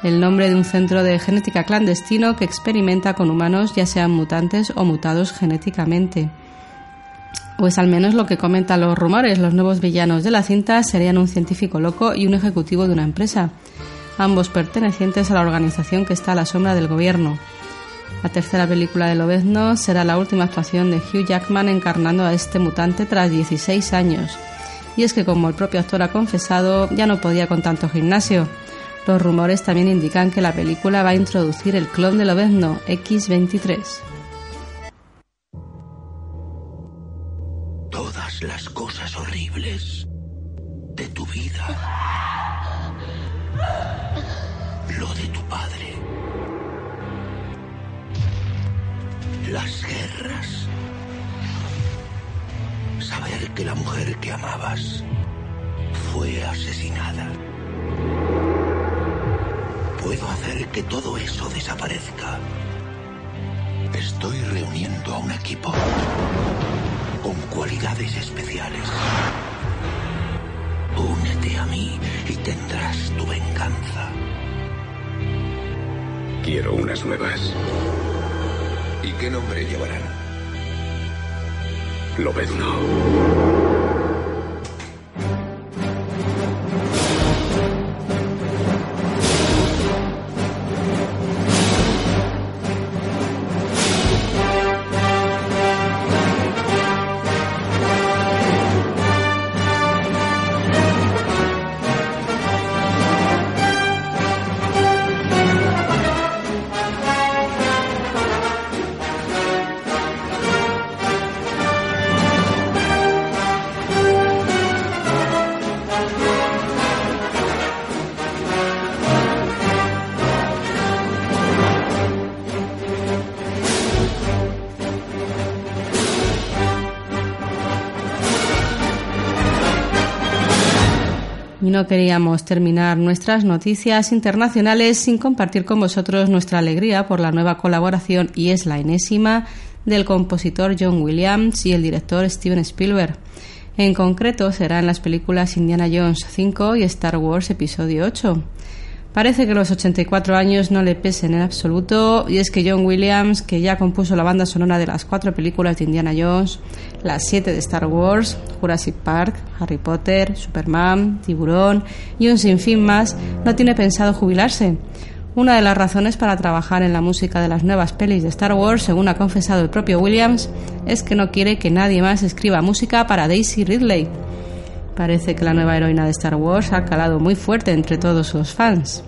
el 0.03 0.19
nombre 0.19 0.49
de 0.49 0.55
un 0.55 0.65
centro 0.65 1.03
de 1.03 1.17
genética 1.19 1.63
clandestino 1.63 2.35
que 2.35 2.45
experimenta 2.45 3.13
con 3.13 3.29
humanos 3.29 3.73
ya 3.75 3.85
sean 3.85 4.11
mutantes 4.11 4.71
o 4.75 4.83
mutados 4.83 5.31
genéticamente. 5.31 6.29
O 7.57 7.67
es 7.67 7.77
al 7.77 7.87
menos 7.87 8.13
lo 8.13 8.25
que 8.25 8.37
comentan 8.37 8.81
los 8.81 8.97
rumores. 8.97 9.39
Los 9.39 9.53
nuevos 9.53 9.79
villanos 9.79 10.23
de 10.23 10.31
la 10.31 10.43
cinta 10.43 10.83
serían 10.83 11.17
un 11.17 11.27
científico 11.27 11.79
loco 11.79 12.13
y 12.13 12.27
un 12.27 12.33
ejecutivo 12.33 12.85
de 12.85 12.93
una 12.93 13.03
empresa, 13.03 13.51
ambos 14.17 14.49
pertenecientes 14.49 15.31
a 15.31 15.35
la 15.35 15.41
organización 15.41 16.05
que 16.05 16.13
está 16.13 16.33
a 16.33 16.35
la 16.35 16.45
sombra 16.45 16.75
del 16.75 16.87
gobierno. 16.87 17.37
La 18.23 18.29
tercera 18.29 18.67
película 18.67 19.07
de 19.07 19.15
Lobezno 19.15 19.77
será 19.77 20.03
la 20.03 20.17
última 20.17 20.45
actuación 20.45 20.91
de 20.91 20.97
Hugh 20.97 21.27
Jackman 21.27 21.69
encarnando 21.69 22.25
a 22.25 22.33
este 22.33 22.59
mutante 22.59 23.05
tras 23.05 23.29
16 23.29 23.93
años. 23.93 24.37
Y 24.97 25.03
es 25.03 25.13
que 25.13 25.25
como 25.25 25.47
el 25.47 25.55
propio 25.55 25.79
actor 25.79 26.01
ha 26.01 26.11
confesado, 26.11 26.89
ya 26.91 27.05
no 27.05 27.21
podía 27.21 27.47
con 27.47 27.61
tanto 27.61 27.87
gimnasio. 27.89 28.47
Los 29.07 29.21
rumores 29.21 29.61
también 29.61 29.87
indican 29.87 30.31
que 30.31 30.41
la 30.41 30.53
película 30.53 31.03
va 31.03 31.09
a 31.09 31.15
introducir 31.15 31.75
el 31.75 31.87
clon 31.87 32.17
de 32.17 32.25
Lobezno, 32.25 32.79
X-23. 32.87 33.77
Todas 37.91 38.41
las 38.41 38.67
cosas 38.69 39.15
horribles 39.15 40.07
de 40.95 41.07
tu 41.09 41.23
vida. 41.27 41.67
Lo 44.97 45.13
de 45.13 45.27
tu 45.27 45.41
padre. 45.41 45.93
Las 49.51 49.83
guerras. 49.83 50.67
Saber 52.99 53.51
que 53.53 53.65
la 53.65 53.75
mujer 53.75 54.15
que 54.17 54.31
amabas 54.31 55.03
fue 56.11 56.43
asesinada. 56.43 57.29
Puedo 60.05 60.29
hacer 60.29 60.67
que 60.67 60.83
todo 60.83 61.17
eso 61.17 61.49
desaparezca. 61.49 62.37
Estoy 63.91 64.39
reuniendo 64.39 65.15
a 65.15 65.17
un 65.17 65.31
equipo 65.31 65.73
con 67.23 67.33
cualidades 67.49 68.15
especiales. 68.15 68.87
Únete 70.95 71.57
a 71.57 71.65
mí 71.65 71.99
y 72.29 72.35
tendrás 72.35 73.09
tu 73.17 73.25
venganza. 73.25 74.11
Quiero 76.43 76.75
unas 76.75 77.03
nuevas. 77.03 77.51
¿Y 79.01 79.11
qué 79.13 79.31
nombre 79.31 79.65
llevarán? 79.65 80.03
Lobezno. 82.19 83.54
No 131.75 131.87
queríamos 131.87 132.45
terminar 132.45 132.95
nuestras 132.95 133.43
noticias 133.43 134.13
internacionales 134.13 134.97
sin 134.97 135.17
compartir 135.17 135.65
con 135.65 135.81
vosotros 135.81 136.29
nuestra 136.29 136.59
alegría 136.59 137.05
por 137.05 137.19
la 137.19 137.33
nueva 137.33 137.57
colaboración, 137.57 138.31
y 138.33 138.51
es 138.51 138.65
la 138.65 138.79
enésima, 138.79 139.45
del 139.83 140.05
compositor 140.05 140.77
John 140.79 141.01
Williams 141.01 141.65
y 141.65 141.73
el 141.73 141.83
director 141.83 142.29
Steven 142.29 142.59
Spielberg. 142.59 143.17
En 143.75 143.93
concreto 143.93 144.53
será 144.53 144.79
en 144.79 144.87
las 144.87 145.01
películas 145.01 145.57
Indiana 145.57 145.89
Jones 145.91 146.25
5 146.29 146.77
y 146.77 146.83
Star 146.83 147.17
Wars 147.17 147.49
Episodio 147.49 148.05
8. 148.05 148.41
Parece 149.15 149.47
que 149.47 149.53
los 149.53 149.71
84 149.71 150.35
años 150.35 150.71
no 150.71 150.83
le 150.83 150.93
pesen 150.93 151.33
en 151.33 151.39
absoluto 151.39 152.25
y 152.27 152.39
es 152.39 152.51
que 152.51 152.69
John 152.69 152.85
Williams, 152.85 153.41
que 153.41 153.61
ya 153.61 153.77
compuso 153.77 154.13
la 154.17 154.23
banda 154.23 154.45
sonora 154.45 154.77
de 154.77 154.87
las 154.87 155.05
cuatro 155.05 155.33
películas 155.33 155.77
de 155.77 155.85
Indiana 155.85 156.11
Jones, 156.13 156.59
las 157.01 157.25
siete 157.25 157.53
de 157.53 157.59
Star 157.59 157.85
Wars, 157.85 158.37
Jurassic 158.59 158.93
Park, 158.93 159.37
Harry 159.57 159.77
Potter, 159.77 160.35
Superman, 160.35 161.21
Tiburón 161.25 161.85
y 162.19 162.27
un 162.27 162.37
sinfín 162.37 162.83
más, 162.83 163.15
no 163.45 163.55
tiene 163.55 163.73
pensado 163.73 164.13
jubilarse. 164.13 164.75
Una 165.33 165.55
de 165.55 165.61
las 165.61 165.77
razones 165.77 166.17
para 166.17 166.35
trabajar 166.35 166.83
en 166.83 166.91
la 166.91 166.99
música 166.99 167.39
de 167.39 167.47
las 167.47 167.63
nuevas 167.63 167.93
pelis 167.93 168.21
de 168.21 168.27
Star 168.27 168.51
Wars, 168.51 168.83
según 168.83 169.07
ha 169.07 169.15
confesado 169.15 169.61
el 169.61 169.69
propio 169.69 170.01
Williams, 170.01 170.49
es 170.85 171.03
que 171.03 171.15
no 171.15 171.31
quiere 171.31 171.57
que 171.57 171.71
nadie 171.71 172.01
más 172.01 172.21
escriba 172.21 172.61
música 172.61 173.07
para 173.07 173.29
Daisy 173.29 173.63
Ridley. 173.63 174.09
Parece 174.95 175.35
que 175.35 175.43
la 175.43 175.53
nueva 175.53 175.75
heroína 175.75 176.05
de 176.05 176.11
Star 176.11 176.35
Wars 176.35 176.71
ha 176.71 176.85
calado 176.85 177.19
muy 177.19 177.35
fuerte 177.35 177.71
entre 177.71 177.97
todos 177.97 178.33
los 178.33 178.53
fans. 178.53 179.03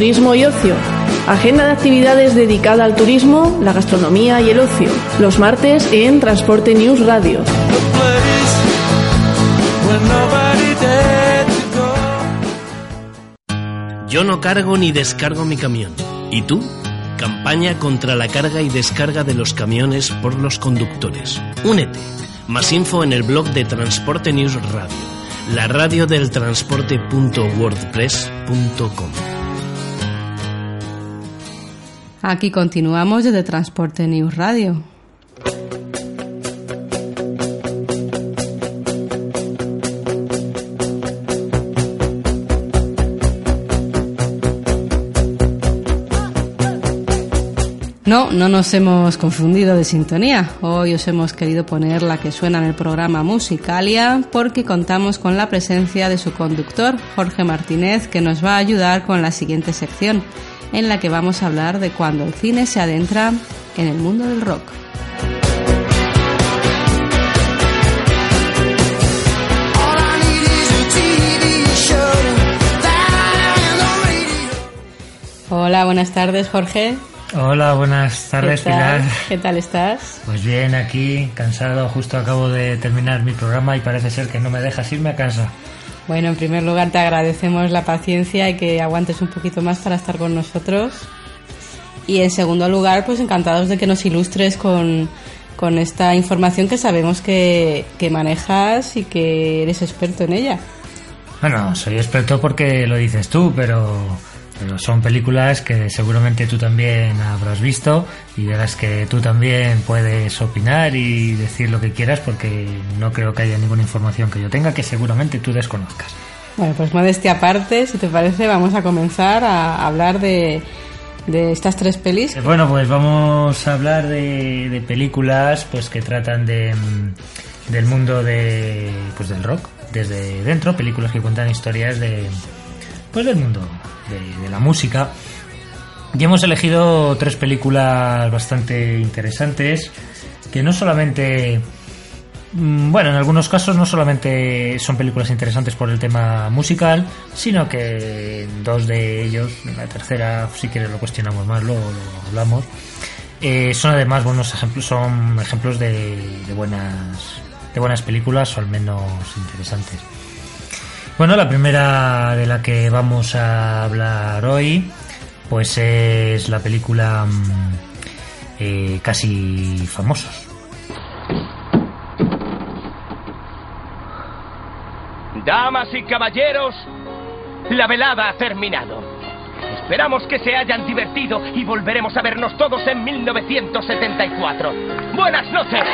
Turismo 0.00 0.34
y 0.34 0.46
ocio. 0.46 0.74
Agenda 1.28 1.66
de 1.66 1.72
actividades 1.72 2.34
dedicada 2.34 2.86
al 2.86 2.96
turismo, 2.96 3.60
la 3.62 3.74
gastronomía 3.74 4.40
y 4.40 4.48
el 4.48 4.60
ocio. 4.60 4.88
Los 5.18 5.38
martes 5.38 5.92
en 5.92 6.20
Transporte 6.20 6.74
News 6.74 7.00
Radio. 7.00 7.44
Yo 14.08 14.24
no 14.24 14.40
cargo 14.40 14.78
ni 14.78 14.90
descargo 14.90 15.44
mi 15.44 15.58
camión. 15.58 15.92
¿Y 16.30 16.40
tú? 16.40 16.64
Campaña 17.18 17.78
contra 17.78 18.16
la 18.16 18.28
carga 18.28 18.62
y 18.62 18.70
descarga 18.70 19.22
de 19.22 19.34
los 19.34 19.52
camiones 19.52 20.10
por 20.22 20.34
los 20.34 20.58
conductores. 20.58 21.38
Únete. 21.62 21.98
Más 22.48 22.72
info 22.72 23.04
en 23.04 23.12
el 23.12 23.22
blog 23.22 23.50
de 23.50 23.66
Transporte 23.66 24.32
News 24.32 24.54
Radio. 24.72 24.96
La 25.54 25.68
radio 25.68 26.06
del 26.06 26.30
transporte.wordpress.com. 26.30 29.29
Aquí 32.22 32.50
continuamos 32.50 33.24
desde 33.24 33.42
Transporte 33.42 34.06
News 34.06 34.36
Radio. 34.36 34.82
No, 48.04 48.32
no 48.32 48.48
nos 48.48 48.74
hemos 48.74 49.16
confundido 49.16 49.76
de 49.76 49.84
sintonía. 49.84 50.50
Hoy 50.62 50.94
os 50.94 51.06
hemos 51.06 51.32
querido 51.32 51.64
poner 51.64 52.02
la 52.02 52.18
que 52.18 52.32
suena 52.32 52.58
en 52.58 52.64
el 52.64 52.74
programa 52.74 53.22
Musicalia 53.22 54.24
porque 54.32 54.64
contamos 54.64 55.20
con 55.20 55.36
la 55.36 55.48
presencia 55.48 56.08
de 56.08 56.18
su 56.18 56.32
conductor, 56.32 56.96
Jorge 57.14 57.44
Martínez, 57.44 58.08
que 58.08 58.20
nos 58.20 58.44
va 58.44 58.56
a 58.56 58.58
ayudar 58.58 59.06
con 59.06 59.22
la 59.22 59.30
siguiente 59.30 59.72
sección, 59.72 60.24
en 60.72 60.88
la 60.88 61.00
que 61.00 61.08
vamos 61.08 61.42
a 61.42 61.46
hablar 61.46 61.78
de 61.80 61.90
cuando 61.90 62.24
el 62.24 62.34
cine 62.34 62.66
se 62.66 62.80
adentra 62.80 63.32
en 63.76 63.86
el 63.86 63.96
mundo 63.96 64.26
del 64.26 64.40
rock. 64.40 64.62
Hola, 75.52 75.84
buenas 75.84 76.12
tardes, 76.12 76.48
Jorge. 76.48 76.96
Hola, 77.34 77.74
buenas 77.74 78.28
tardes, 78.30 78.60
¿Qué? 78.60 78.70
Pilar. 78.70 79.02
¿Qué 79.28 79.38
tal 79.38 79.56
estás? 79.56 80.20
Pues 80.24 80.44
bien, 80.44 80.74
aquí, 80.74 81.30
cansado, 81.34 81.88
justo 81.88 82.18
acabo 82.18 82.48
de 82.48 82.76
terminar 82.76 83.22
mi 83.22 83.32
programa 83.32 83.76
y 83.76 83.80
parece 83.80 84.10
ser 84.10 84.28
que 84.28 84.38
no 84.40 84.50
me 84.50 84.60
dejas 84.60 84.92
irme 84.92 85.10
a 85.10 85.16
casa. 85.16 85.48
Bueno, 86.08 86.28
en 86.28 86.36
primer 86.36 86.62
lugar 86.62 86.90
te 86.90 86.98
agradecemos 86.98 87.70
la 87.70 87.84
paciencia 87.84 88.48
y 88.48 88.56
que 88.56 88.80
aguantes 88.80 89.20
un 89.20 89.28
poquito 89.28 89.62
más 89.62 89.78
para 89.78 89.96
estar 89.96 90.18
con 90.18 90.34
nosotros. 90.34 90.92
Y 92.06 92.20
en 92.20 92.30
segundo 92.30 92.68
lugar, 92.68 93.06
pues 93.06 93.20
encantados 93.20 93.68
de 93.68 93.78
que 93.78 93.86
nos 93.86 94.04
ilustres 94.04 94.56
con, 94.56 95.08
con 95.56 95.78
esta 95.78 96.14
información 96.14 96.68
que 96.68 96.78
sabemos 96.78 97.20
que, 97.20 97.84
que 97.98 98.10
manejas 98.10 98.96
y 98.96 99.04
que 99.04 99.62
eres 99.62 99.82
experto 99.82 100.24
en 100.24 100.32
ella. 100.32 100.58
Bueno, 101.40 101.74
soy 101.74 101.96
experto 101.96 102.40
porque 102.40 102.86
lo 102.86 102.96
dices 102.96 103.28
tú, 103.28 103.52
pero, 103.54 104.18
pero 104.60 104.78
son 104.78 105.00
películas 105.00 105.62
que 105.62 105.88
seguramente 105.90 106.46
tú 106.46 106.58
también 106.58 107.20
habrás 107.20 107.60
visto 107.60 108.06
y 108.36 108.44
de 108.44 108.56
las 108.56 108.76
que 108.76 109.06
tú 109.08 109.20
también 109.20 109.80
puedes 109.86 110.40
opinar 110.42 110.94
y 110.94 111.32
decir 111.32 111.70
lo 111.70 111.80
que 111.80 111.92
quieras 111.92 112.20
porque 112.20 112.68
no 112.98 113.12
creo 113.12 113.32
que 113.32 113.42
haya 113.42 113.58
ninguna 113.58 113.82
información 113.82 114.30
que 114.30 114.40
yo 114.40 114.50
tenga 114.50 114.72
que 114.74 114.82
seguramente 114.82 115.38
tú 115.38 115.52
desconozcas. 115.52 116.14
Bueno, 116.56 116.74
pues 116.76 116.92
modestia 116.92 117.32
aparte, 117.32 117.86
si 117.86 117.96
te 117.96 118.08
parece, 118.08 118.46
vamos 118.46 118.74
a 118.74 118.82
comenzar 118.82 119.42
a 119.44 119.86
hablar 119.86 120.20
de, 120.20 120.60
de 121.26 121.52
estas 121.52 121.74
tres 121.76 121.96
pelis. 121.96 122.36
Eh, 122.36 122.40
Bueno, 122.42 122.68
pues 122.68 122.86
vamos 122.88 123.66
a 123.66 123.72
hablar 123.74 124.06
de, 124.06 124.68
de 124.68 124.80
películas 124.82 125.66
pues 125.70 125.88
que 125.88 126.02
tratan 126.02 126.44
de, 126.44 126.74
del 127.68 127.86
mundo 127.86 128.22
de 128.22 128.90
pues 129.16 129.30
del 129.30 129.42
rock 129.42 129.66
desde 129.92 130.42
dentro, 130.44 130.76
películas 130.76 131.12
que 131.12 131.20
cuentan 131.20 131.50
historias 131.50 131.98
de 131.98 132.28
pues 133.12 133.24
del 133.26 133.36
mundo 133.36 133.60
de, 134.10 134.48
la 134.50 134.58
música. 134.58 135.10
Y 136.18 136.24
hemos 136.24 136.42
elegido 136.42 137.16
tres 137.16 137.36
películas 137.36 138.30
bastante 138.30 138.98
interesantes 138.98 139.90
que 140.52 140.62
no 140.62 140.72
solamente 140.72 141.60
mm, 142.52 142.90
bueno, 142.90 143.10
en 143.10 143.16
algunos 143.16 143.48
casos 143.48 143.76
no 143.76 143.86
solamente 143.86 144.78
son 144.80 144.96
películas 144.96 145.30
interesantes 145.30 145.76
por 145.76 145.88
el 145.88 146.00
tema 146.00 146.50
musical, 146.50 147.06
sino 147.32 147.68
que 147.68 148.48
dos 148.64 148.88
de 148.88 149.22
ellos, 149.22 149.52
la 149.76 149.86
tercera, 149.86 150.48
si 150.54 150.68
quieres 150.68 150.90
lo 150.90 150.98
cuestionamos 150.98 151.46
más, 151.46 151.62
lo 151.62 151.76
hablamos, 152.26 152.64
eh, 153.40 153.72
son 153.72 153.92
además 153.92 154.24
buenos 154.24 154.52
ejemplos, 154.52 154.84
son 154.84 155.38
ejemplos 155.40 155.78
de, 155.78 156.16
de 156.46 156.54
buenas 156.54 157.40
de 157.72 157.80
buenas 157.80 158.02
películas 158.02 158.56
o 158.56 158.60
al 158.60 158.66
menos 158.66 159.02
interesantes. 159.36 159.98
Bueno, 161.20 161.36
la 161.36 161.50
primera 161.50 162.34
de 162.34 162.46
la 162.46 162.62
que 162.62 162.88
vamos 162.88 163.34
a 163.34 163.84
hablar 163.84 164.42
hoy, 164.46 164.90
pues 165.50 165.76
es 165.76 166.48
la 166.48 166.60
película 166.60 167.26
mm, 167.26 167.74
eh, 168.58 169.00
Casi 169.02 169.86
Famosos. 169.86 170.48
Damas 175.44 175.88
y 175.92 176.04
caballeros, 176.04 176.74
la 177.68 177.86
velada 177.86 178.30
ha 178.30 178.38
terminado. 178.38 179.02
Esperamos 179.82 180.22
que 180.22 180.38
se 180.38 180.56
hayan 180.56 180.86
divertido 180.86 181.46
y 181.54 181.64
volveremos 181.64 182.16
a 182.16 182.22
vernos 182.22 182.56
todos 182.56 182.80
en 182.86 183.04
1974. 183.04 184.72
Buenas 185.14 185.52
noches. 185.52 185.84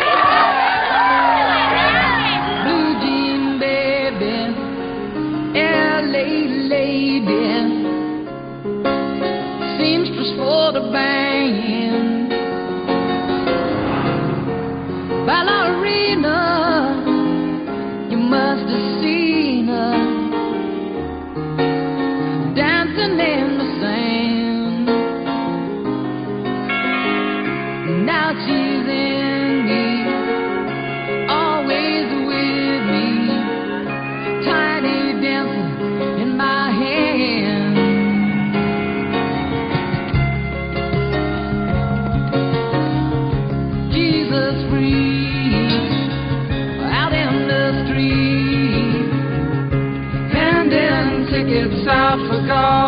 LA 5.57 6.29
lady, 6.69 7.23
seamstress 9.79 10.33
for 10.37 10.73
the 10.73 10.85
band, 10.93 12.29
ballerina, 15.27 16.46
gone. 52.47 52.86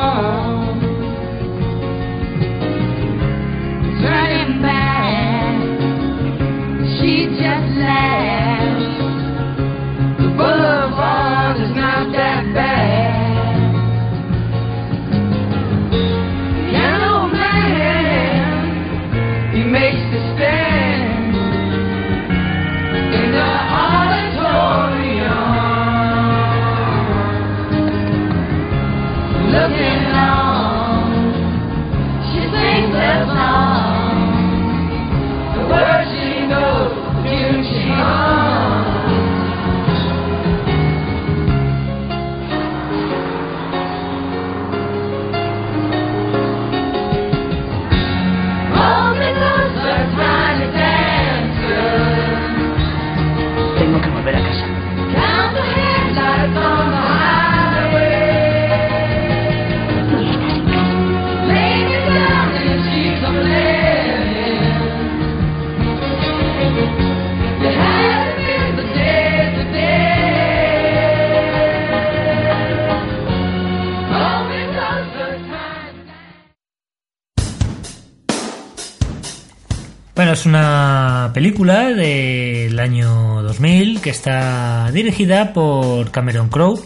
Es 80.38 80.46
una 80.46 81.32
película 81.34 81.88
del 81.88 82.78
año 82.78 83.42
2000 83.42 84.00
que 84.00 84.10
está 84.10 84.88
dirigida 84.92 85.52
por 85.52 86.12
Cameron 86.12 86.48
Crowe, 86.48 86.80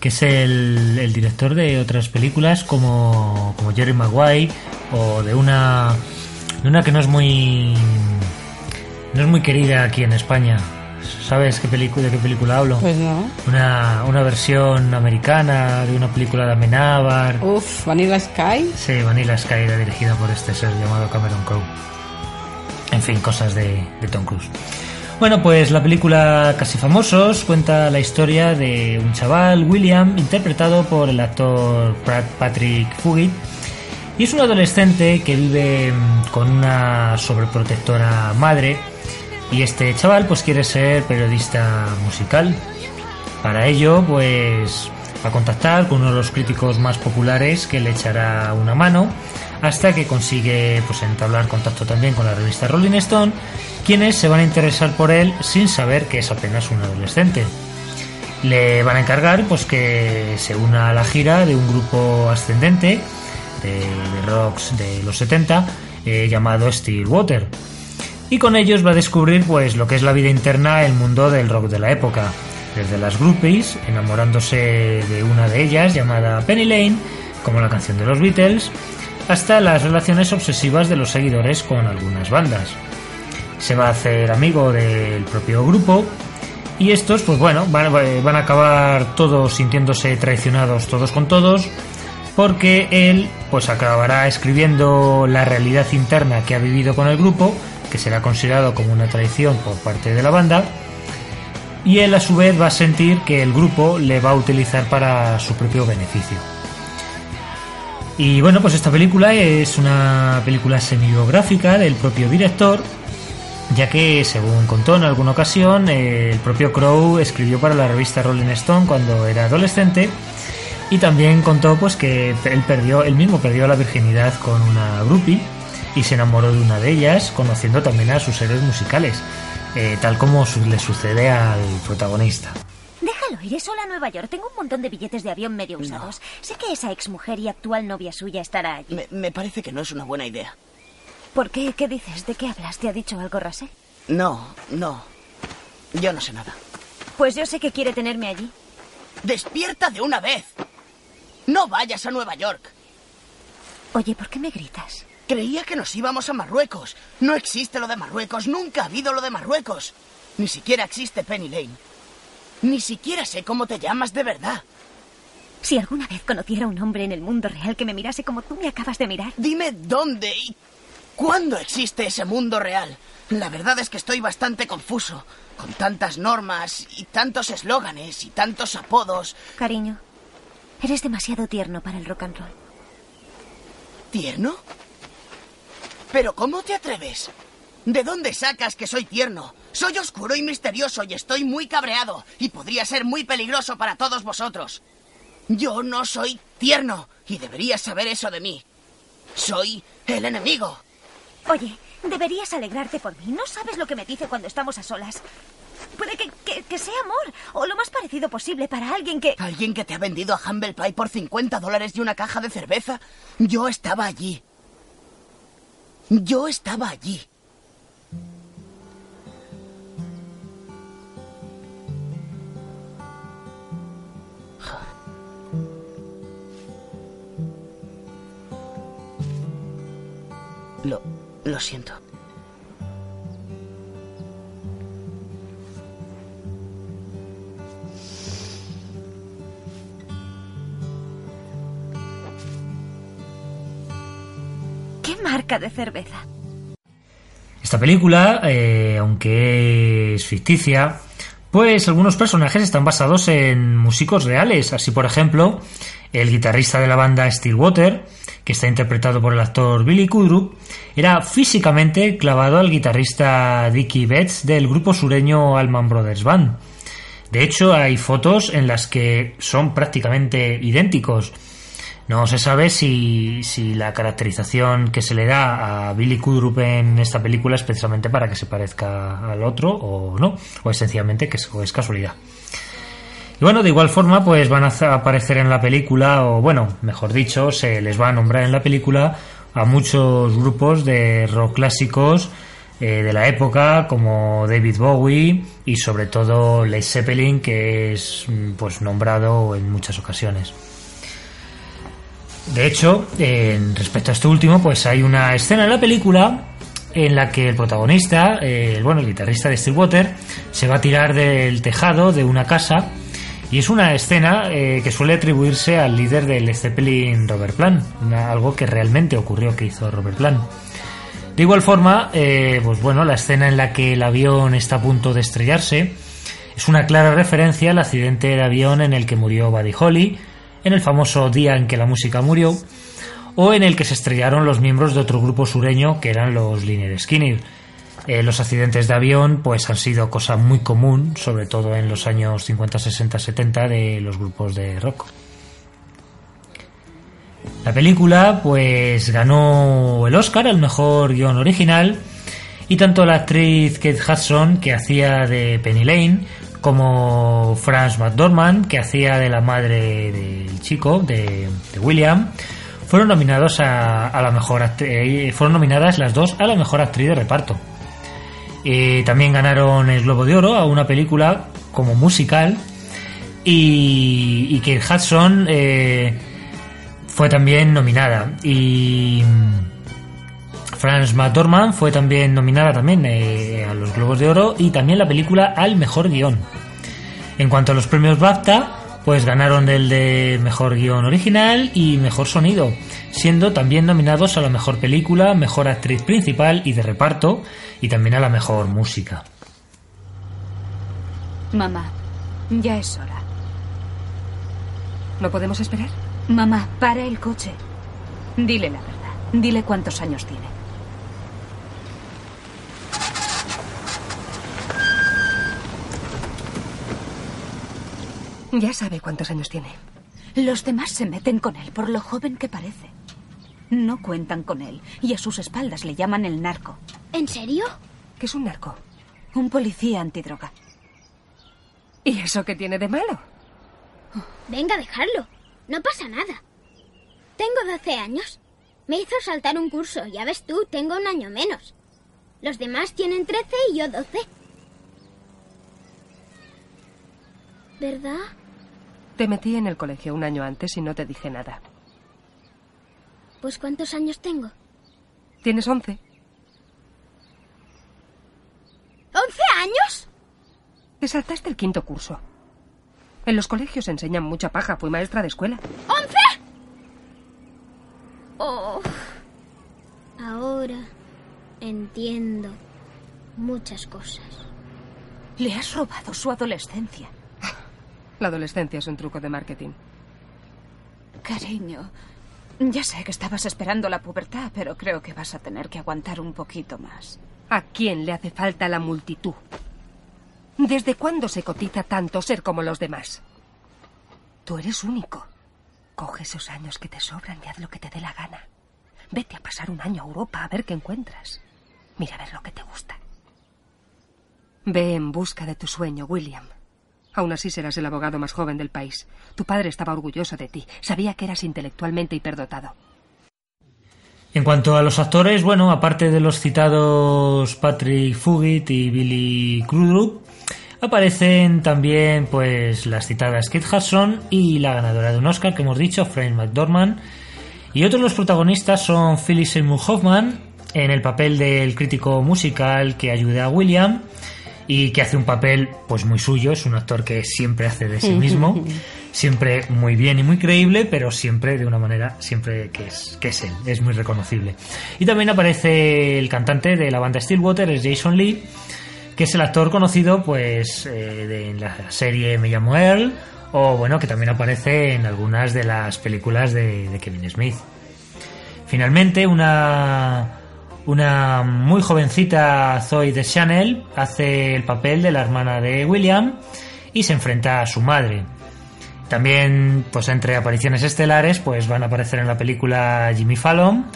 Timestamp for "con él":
421.38-421.72, 424.42-424.80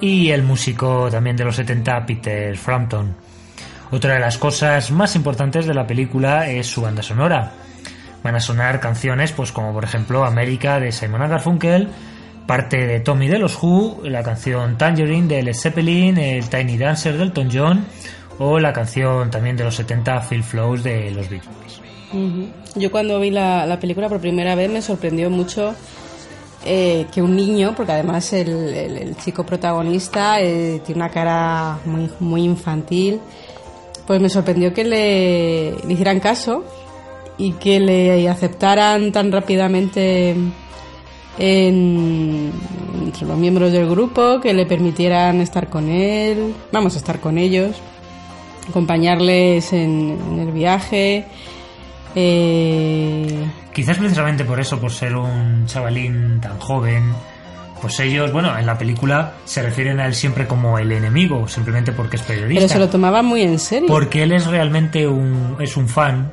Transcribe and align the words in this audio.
y 0.00 0.30
el 0.30 0.42
músico 0.42 1.08
también 1.10 1.36
de 1.36 1.44
los 1.44 1.56
70 1.56 2.04
Peter 2.06 2.56
Frampton. 2.56 3.16
Otra 3.90 4.14
de 4.14 4.20
las 4.20 4.36
cosas 4.36 4.90
más 4.90 5.16
importantes 5.16 5.66
de 5.66 5.72
la 5.72 5.86
película 5.86 6.48
es 6.48 6.66
su 6.66 6.82
banda 6.82 7.02
sonora. 7.02 7.52
Van 8.22 8.34
a 8.34 8.40
sonar 8.40 8.80
canciones, 8.80 9.32
pues 9.32 9.52
como 9.52 9.72
por 9.72 9.84
ejemplo 9.84 10.24
América 10.24 10.78
de 10.78 10.92
Simon 10.92 11.28
Garfunkel, 11.28 11.88
parte 12.48 12.86
de 12.86 13.00
Tommy 13.00 13.28
de 13.28 13.38
los 13.38 13.62
Who, 13.62 14.00
la 14.04 14.22
canción 14.22 14.78
Tangerine 14.78 15.28
de 15.28 15.42
Led 15.42 15.54
Zeppelin, 15.54 16.16
el 16.16 16.48
Tiny 16.48 16.78
Dancer 16.78 17.12
del 17.12 17.28
Elton 17.28 17.50
John 17.52 17.84
o 18.38 18.58
la 18.58 18.72
canción 18.72 19.30
también 19.30 19.54
de 19.54 19.64
los 19.64 19.74
70 19.74 20.22
Phil 20.22 20.42
Flows 20.42 20.82
de 20.82 21.10
los 21.10 21.28
Beatles. 21.28 21.82
Yo 22.74 22.90
cuando 22.90 23.20
vi 23.20 23.30
la, 23.30 23.66
la 23.66 23.78
película 23.78 24.08
por 24.08 24.18
primera 24.18 24.54
vez 24.54 24.70
me 24.70 24.80
sorprendió 24.80 25.28
mucho 25.28 25.74
eh, 26.64 27.04
que 27.12 27.20
un 27.20 27.36
niño, 27.36 27.74
porque 27.76 27.92
además 27.92 28.32
el, 28.32 29.14
chico 29.22 29.44
protagonista 29.44 30.40
eh, 30.40 30.80
tiene 30.86 31.02
una 31.02 31.10
cara 31.10 31.78
muy, 31.84 32.08
muy 32.18 32.44
infantil, 32.44 33.20
pues 34.06 34.22
me 34.22 34.30
sorprendió 34.30 34.72
que 34.72 34.84
le, 34.84 35.72
le 35.86 35.92
hicieran 35.92 36.18
caso 36.18 36.64
y 37.36 37.52
que 37.52 37.78
le 37.78 38.26
aceptaran 38.26 39.12
tan 39.12 39.30
rápidamente 39.30 40.34
en- 41.38 42.52
entre 43.04 43.26
los 43.26 43.38
miembros 43.38 43.72
del 43.72 43.88
grupo, 43.88 44.40
que 44.40 44.52
le 44.52 44.66
permitieran 44.66 45.40
estar 45.40 45.68
con 45.68 45.88
él, 45.88 46.54
vamos 46.72 46.94
a 46.94 46.98
estar 46.98 47.20
con 47.20 47.38
ellos, 47.38 47.76
acompañarles 48.68 49.72
en, 49.72 50.18
en 50.32 50.38
el 50.40 50.52
viaje. 50.52 51.24
eh, 52.14 53.46
Quizás 53.72 53.96
precisamente 53.98 54.44
por 54.44 54.58
eso, 54.60 54.80
por 54.80 54.90
ser 54.90 55.14
un 55.16 55.66
chavalín 55.66 56.40
tan 56.40 56.58
joven, 56.58 57.12
pues 57.80 58.00
ellos, 58.00 58.32
bueno, 58.32 58.58
en 58.58 58.66
la 58.66 58.76
película 58.76 59.34
se 59.44 59.62
refieren 59.62 60.00
a 60.00 60.06
él 60.06 60.14
siempre 60.14 60.46
como 60.48 60.78
el 60.78 60.90
enemigo, 60.90 61.46
simplemente 61.46 61.92
porque 61.92 62.16
es 62.16 62.22
periodista. 62.22 62.60
pero 62.62 62.68
se 62.72 62.78
lo 62.80 62.88
tomaba 62.88 63.22
muy 63.22 63.42
en 63.42 63.58
serio. 63.60 63.86
Porque 63.88 64.24
él 64.24 64.32
es 64.32 64.46
realmente 64.46 65.06
un, 65.06 65.56
es 65.60 65.76
un 65.76 65.86
fan. 65.88 66.32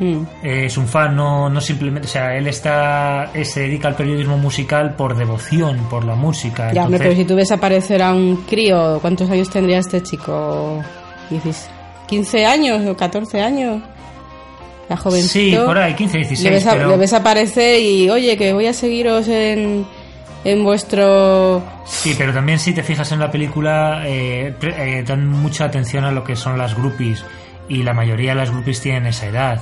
Mm. 0.00 0.22
eh, 0.44 0.66
Es 0.66 0.76
un 0.78 0.86
fan, 0.86 1.16
no, 1.16 1.48
no 1.50 1.60
simplemente. 1.60 2.06
O 2.06 2.10
sea, 2.10 2.36
él 2.36 2.46
está. 2.46 3.30
eh, 3.34 3.44
se 3.44 3.60
dedica 3.62 3.88
al 3.88 3.96
periodismo 3.96 4.38
musical 4.38 4.94
por 4.94 5.16
devoción, 5.16 5.78
por 5.90 6.04
la 6.04 6.14
música. 6.14 6.72
Ya, 6.72 6.82
entonces- 6.82 7.00
pero 7.00 7.14
si 7.16 7.24
tú 7.24 7.34
ves 7.34 7.50
aparecer 7.50 8.02
a 8.02 8.12
un 8.12 8.36
crío, 8.48 8.98
¿cuántos 9.00 9.28
años 9.30 9.50
tendría 9.50 9.78
este 9.78 10.02
chico? 10.02 10.82
Dices, 11.30 11.68
¿15 12.08 12.46
años 12.46 12.86
o 12.86 12.96
14 12.96 13.40
años? 13.42 13.82
La 14.88 14.96
jovencito. 14.96 15.60
Sí, 15.60 15.66
por 15.66 15.76
ahí, 15.76 15.94
15, 15.94 16.16
16. 16.18 16.44
Le 16.44 16.50
ves, 16.50 16.66
a- 16.66 16.72
pero- 16.72 16.88
le 16.90 16.96
ves 16.96 17.12
aparecer 17.12 17.80
y, 17.80 18.08
oye, 18.08 18.36
que 18.38 18.52
voy 18.54 18.66
a 18.66 18.72
seguiros 18.72 19.28
en, 19.28 19.84
en 20.44 20.64
vuestro... 20.64 21.62
Sí, 21.84 22.14
pero 22.16 22.32
también 22.32 22.58
si 22.58 22.72
te 22.72 22.82
fijas 22.82 23.10
en 23.12 23.18
la 23.18 23.30
película, 23.30 24.02
eh, 24.06 24.54
eh, 24.62 25.04
dan 25.06 25.26
mucha 25.26 25.64
atención 25.66 26.04
a 26.04 26.10
lo 26.12 26.24
que 26.24 26.36
son 26.36 26.56
las 26.56 26.74
groupies. 26.74 27.22
Y 27.68 27.82
la 27.82 27.92
mayoría 27.92 28.30
de 28.30 28.36
las 28.36 28.50
groupies 28.50 28.80
tienen 28.80 29.04
esa 29.06 29.26
edad. 29.26 29.60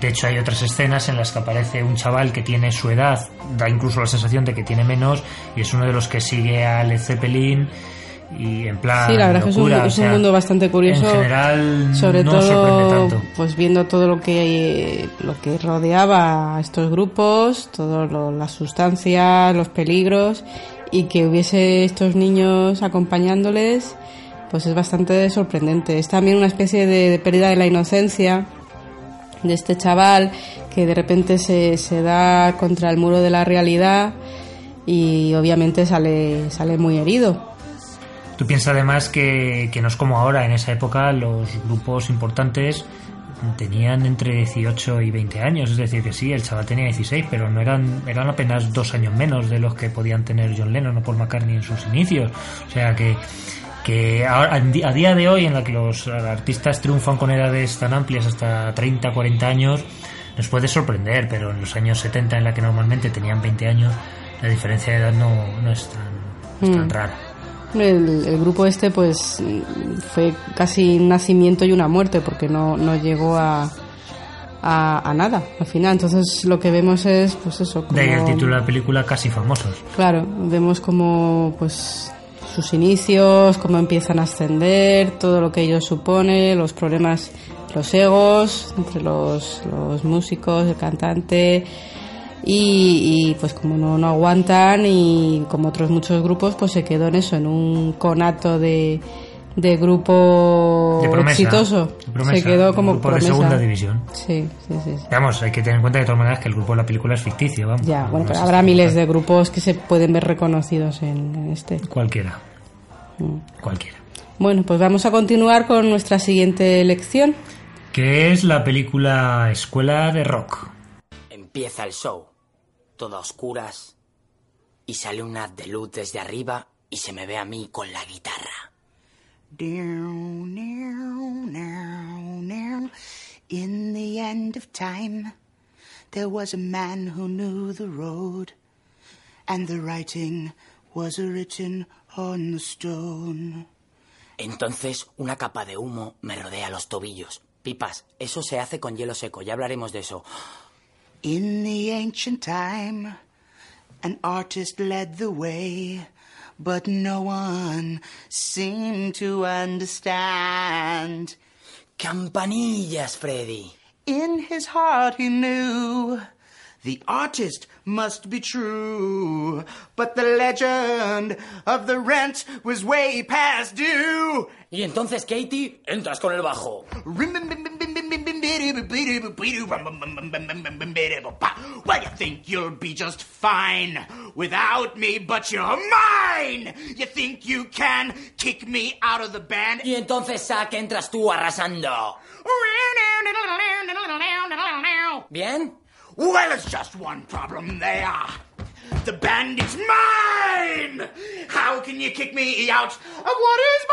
De 0.00 0.08
hecho, 0.08 0.26
hay 0.26 0.38
otras 0.38 0.62
escenas 0.62 1.08
en 1.08 1.16
las 1.16 1.32
que 1.32 1.38
aparece 1.38 1.82
un 1.82 1.96
chaval 1.96 2.32
que 2.32 2.42
tiene 2.42 2.70
su 2.70 2.90
edad, 2.90 3.28
da 3.56 3.68
incluso 3.68 4.00
la 4.00 4.06
sensación 4.06 4.44
de 4.44 4.54
que 4.54 4.62
tiene 4.62 4.84
menos, 4.84 5.22
y 5.56 5.62
es 5.62 5.72
uno 5.72 5.86
de 5.86 5.92
los 5.92 6.06
que 6.08 6.20
sigue 6.20 6.66
a 6.66 6.84
Led 6.84 6.98
Zeppelin. 6.98 7.68
Y 8.38 8.66
en 8.66 8.78
plan. 8.78 9.08
Sí, 9.08 9.16
la 9.16 9.28
verdad 9.28 9.44
que 9.44 9.50
es 9.50 9.56
un, 9.56 9.72
o 9.72 9.90
sea, 9.90 10.10
mundo 10.10 10.32
bastante 10.32 10.68
curioso. 10.68 11.06
En 11.06 11.12
general, 11.12 11.94
sobre 11.94 12.24
no 12.24 12.32
todo, 12.32 12.42
sorprende 12.42 12.94
tanto. 12.94 13.22
pues 13.36 13.54
viendo 13.54 13.86
todo 13.86 14.08
lo 14.08 14.20
que 14.20 15.08
lo 15.20 15.40
que 15.40 15.56
rodeaba 15.58 16.56
a 16.56 16.60
estos 16.60 16.90
grupos, 16.90 17.70
todas 17.70 18.10
las 18.10 18.50
sustancias, 18.50 19.54
los 19.54 19.68
peligros 19.68 20.42
y 20.90 21.04
que 21.04 21.24
hubiese 21.24 21.84
estos 21.84 22.16
niños 22.16 22.82
acompañándoles, 22.82 23.94
pues 24.50 24.66
es 24.66 24.74
bastante 24.74 25.30
sorprendente. 25.30 26.00
Es 26.00 26.08
también 26.08 26.36
una 26.36 26.48
especie 26.48 26.84
de, 26.84 27.10
de 27.10 27.18
pérdida 27.20 27.50
de 27.50 27.56
la 27.56 27.66
inocencia 27.66 28.46
de 29.46 29.54
este 29.54 29.76
chaval 29.76 30.32
que 30.74 30.86
de 30.86 30.94
repente 30.94 31.38
se, 31.38 31.76
se 31.76 32.02
da 32.02 32.56
contra 32.58 32.90
el 32.90 32.96
muro 32.96 33.20
de 33.20 33.30
la 33.30 33.44
realidad 33.44 34.14
y 34.84 35.34
obviamente 35.34 35.86
sale 35.86 36.50
sale 36.50 36.78
muy 36.78 36.98
herido. 36.98 37.54
Tú 38.36 38.46
piensas 38.46 38.74
además 38.74 39.08
que, 39.08 39.70
que 39.72 39.80
no 39.80 39.88
es 39.88 39.96
como 39.96 40.18
ahora, 40.18 40.44
en 40.44 40.52
esa 40.52 40.72
época 40.72 41.10
los 41.12 41.48
grupos 41.66 42.10
importantes 42.10 42.84
tenían 43.56 44.06
entre 44.06 44.34
18 44.36 45.02
y 45.02 45.10
20 45.10 45.40
años, 45.40 45.70
es 45.70 45.76
decir, 45.76 46.02
que 46.02 46.12
sí, 46.12 46.32
el 46.32 46.42
chaval 46.42 46.66
tenía 46.66 46.84
16, 46.84 47.26
pero 47.30 47.50
no 47.50 47.60
eran, 47.60 48.02
eran 48.06 48.28
apenas 48.28 48.72
dos 48.72 48.94
años 48.94 49.14
menos 49.14 49.50
de 49.50 49.58
los 49.58 49.74
que 49.74 49.90
podían 49.90 50.24
tener 50.24 50.54
John 50.56 50.72
Lennon 50.72 50.96
o 50.96 51.02
Paul 51.02 51.18
McCartney 51.18 51.56
en 51.56 51.62
sus 51.62 51.86
inicios. 51.86 52.30
O 52.66 52.70
sea 52.70 52.94
que, 52.94 53.14
que 53.86 54.26
a 54.26 54.52
a 54.52 54.60
día 54.92 55.14
de 55.14 55.28
hoy, 55.28 55.46
en 55.46 55.54
la 55.54 55.62
que 55.62 55.70
los 55.72 56.08
artistas 56.08 56.80
triunfan 56.80 57.16
con 57.16 57.30
edades 57.30 57.78
tan 57.78 57.94
amplias, 57.94 58.26
hasta 58.26 58.74
30, 58.74 59.12
40 59.12 59.46
años, 59.46 59.84
nos 60.36 60.48
puede 60.48 60.66
sorprender, 60.66 61.28
pero 61.28 61.52
en 61.52 61.60
los 61.60 61.76
años 61.76 62.00
70, 62.00 62.36
en 62.38 62.44
la 62.44 62.52
que 62.52 62.60
normalmente 62.62 63.10
tenían 63.10 63.40
20 63.40 63.68
años, 63.68 63.92
la 64.42 64.48
diferencia 64.48 64.92
de 64.92 64.98
edad 64.98 65.12
no, 65.12 65.30
no 65.62 65.70
es 65.70 65.88
tan, 65.88 66.68
es 66.68 66.76
tan 66.76 66.86
Mm. 66.86 66.90
rara. 66.90 67.14
El, 67.74 68.26
el 68.26 68.38
grupo 68.40 68.66
este 68.66 68.90
pues 68.90 69.42
fue 70.14 70.34
casi 70.56 70.98
un 70.98 71.08
nacimiento 71.08 71.64
y 71.64 71.72
una 71.72 71.86
muerte 71.88 72.20
porque 72.20 72.48
no, 72.48 72.76
no 72.76 72.96
llegó 72.96 73.36
a, 73.36 73.70
a, 74.62 75.10
a 75.10 75.14
nada 75.14 75.42
al 75.60 75.66
final. 75.66 75.92
Entonces 75.92 76.44
lo 76.44 76.58
que 76.58 76.70
vemos 76.70 77.04
es 77.06 77.34
pues 77.36 77.60
eso. 77.60 77.82
De 77.90 78.00
ahí 78.00 78.08
el 78.10 78.20
como- 78.20 78.32
título 78.34 78.54
de 78.54 78.60
la 78.60 78.66
película 78.66 79.04
Casi 79.04 79.28
Famosos. 79.30 79.74
Claro, 79.94 80.26
vemos 80.26 80.80
como 80.80 81.54
pues 81.58 82.10
sus 82.56 82.72
inicios, 82.72 83.58
cómo 83.58 83.76
empiezan 83.76 84.18
a 84.18 84.22
ascender, 84.22 85.18
todo 85.18 85.42
lo 85.42 85.52
que 85.52 85.60
ello 85.60 85.78
supone, 85.82 86.54
los 86.54 86.72
problemas, 86.72 87.30
los 87.74 87.92
egos 87.92 88.74
entre 88.78 89.02
los, 89.02 89.60
los 89.70 90.02
músicos, 90.04 90.66
el 90.66 90.74
cantante 90.76 91.64
y, 92.42 93.28
y, 93.28 93.34
pues 93.34 93.52
como 93.52 93.76
no, 93.76 93.98
no 93.98 94.08
aguantan 94.08 94.86
y 94.86 95.44
como 95.50 95.68
otros 95.68 95.90
muchos 95.90 96.22
grupos 96.22 96.54
pues 96.54 96.72
se 96.72 96.82
quedó 96.82 97.08
en 97.08 97.16
eso, 97.16 97.36
en 97.36 97.46
un 97.46 97.92
conato 97.92 98.58
de, 98.58 99.00
de 99.56 99.76
grupo 99.76 101.00
De 101.02 101.08
promesa, 101.08 101.42
exitoso. 101.42 101.86
de 101.86 102.12
promesa, 102.12 102.36
se 102.36 102.42
quedó 102.44 102.74
como 102.74 102.92
grupo 102.92 103.08
de 103.08 103.14
promesa. 103.16 103.32
segunda 103.34 103.58
división. 103.58 104.02
Sí, 104.12 104.48
sí, 104.68 104.74
sí. 104.84 104.96
sí. 104.98 105.06
Vamos, 105.10 105.42
hay 105.42 105.50
que 105.50 105.62
tener 105.62 105.76
en 105.76 105.80
cuenta 105.80 105.98
de 105.98 106.04
todas 106.04 106.18
maneras 106.18 106.38
que 106.40 106.48
el 106.48 106.54
grupo 106.54 106.72
de 106.72 106.76
la 106.76 106.86
película 106.86 107.14
es 107.14 107.22
ficticio, 107.22 107.66
vamos. 107.68 107.86
Ya, 107.86 108.02
bueno, 108.04 108.26
No 108.26 108.32
pero 108.32 108.40
habrá 108.40 108.62
miles 108.62 108.94
de 108.94 109.06
grupos 109.06 109.50
que 109.50 109.60
se 109.60 109.74
pueden 109.74 110.12
ver 110.12 110.24
reconocidos 110.24 111.02
en, 111.02 111.34
en 111.34 111.52
este. 111.52 111.80
Cualquiera, 111.88 112.38
Mm. 113.18 113.38
cualquiera. 113.62 113.96
Bueno, 114.38 114.62
pues 114.62 114.78
vamos 114.78 115.06
a 115.06 115.10
continuar 115.10 115.66
con 115.66 115.88
nuestra 115.88 116.18
siguiente 116.18 116.84
lección. 116.84 117.34
Que 117.92 118.30
es 118.30 118.44
la 118.44 118.62
película 118.62 119.48
Escuela 119.50 120.12
de 120.12 120.22
Rock. 120.22 120.68
Empieza 121.30 121.84
el 121.84 121.92
show, 121.94 122.26
todo 122.96 123.16
a 123.16 123.20
oscuras, 123.20 123.96
y 124.84 124.92
sale 124.92 125.22
un 125.22 125.34
haz 125.38 125.56
de 125.56 125.66
luz 125.68 125.90
desde 125.92 126.20
arriba 126.20 126.66
y 126.90 126.98
se 126.98 127.14
me 127.14 127.26
ve 127.26 127.38
a 127.38 127.46
mí 127.46 127.70
con 127.72 127.90
la 127.90 128.04
guitarra. 128.04 128.72
Down, 129.56 130.54
down, 130.54 131.52
down, 131.52 132.48
down. 132.48 132.90
In 133.48 133.94
the 133.94 134.18
end 134.18 134.56
of 134.56 134.72
time, 134.72 135.32
there 136.10 136.28
was 136.28 136.52
a 136.52 136.58
man 136.58 137.06
who 137.06 137.26
knew 137.28 137.72
the 137.72 137.88
road, 137.88 138.52
and 139.48 139.66
the 139.66 139.80
writing 139.80 140.52
was 140.92 141.18
written 141.18 141.86
on 142.16 142.52
the 142.52 142.58
stone. 142.58 143.66
Entonces 144.38 145.06
una 145.16 145.36
capa 145.36 145.64
de 145.64 145.76
humo 145.76 146.16
me 146.22 146.36
rodea 146.36 146.70
los 146.70 146.88
tobillos. 146.88 147.40
Pipas, 147.62 148.04
eso 148.18 148.42
se 148.42 148.60
hace 148.60 148.78
con 148.78 148.96
hielo 148.96 149.14
seco, 149.14 149.42
ya 149.42 149.54
hablaremos 149.54 149.92
de 149.92 150.00
eso. 150.00 150.22
In 151.22 151.64
the 151.64 151.92
ancient 151.92 152.42
time, 152.42 153.16
an 154.02 154.18
artist 154.22 154.78
led 154.78 155.16
the 155.16 155.30
way, 155.30 156.06
but 156.58 156.86
no 156.86 157.22
one 157.22 158.00
seemed 158.28 159.14
to 159.16 159.44
understand. 159.44 161.36
Campanillas, 161.98 163.16
Freddy. 163.16 163.74
In 164.06 164.40
his 164.40 164.66
heart 164.66 165.16
he 165.16 165.28
knew 165.28 166.20
the 166.86 167.02
artist 167.08 167.66
must 167.84 168.30
be 168.30 168.38
true, 168.38 169.64
but 169.96 170.14
the 170.14 170.22
legend 170.22 171.36
of 171.66 171.88
the 171.88 171.98
rent 171.98 172.44
was 172.62 172.84
way 172.84 173.24
past 173.24 173.74
due. 173.74 174.48
Y 174.70 174.82
entonces, 174.82 175.26
Katie, 175.26 175.80
entras 175.88 176.20
con 176.20 176.32
el 176.32 176.42
bajo. 176.42 176.84
Well, 181.84 182.02
you 182.02 182.08
think 182.16 182.48
you'll 182.48 182.70
be 182.70 182.94
just 182.94 183.22
fine 183.22 184.06
without 184.34 184.96
me, 184.96 185.18
but 185.18 185.50
you're 185.52 185.78
mine. 185.90 186.74
You 186.96 187.06
think 187.06 187.46
you 187.46 187.64
can 187.64 188.14
kick 188.38 188.66
me 188.68 188.98
out 189.02 189.20
of 189.20 189.32
the 189.32 189.40
band? 189.40 189.82
Y 189.84 189.94
entonces, 189.94 190.40
Zack, 190.46 190.72
entras 190.74 191.10
tú 191.10 191.30
arrasando. 191.32 192.16
¿Bien? 195.30 195.72
Well, 196.16 196.52
it's 196.52 196.70
just 196.70 196.96
one 196.96 197.22
problem 197.22 197.78
there. 197.78 198.12
The 199.04 199.12
band 199.12 199.60
is 199.60 199.76
mine! 199.76 201.08
How 201.48 201.80
can 201.80 202.00
you 202.00 202.10
kick 202.10 202.34
me 202.34 202.70
out 202.70 202.92
of 202.92 202.98
what 203.24 203.60
is 203.60 203.86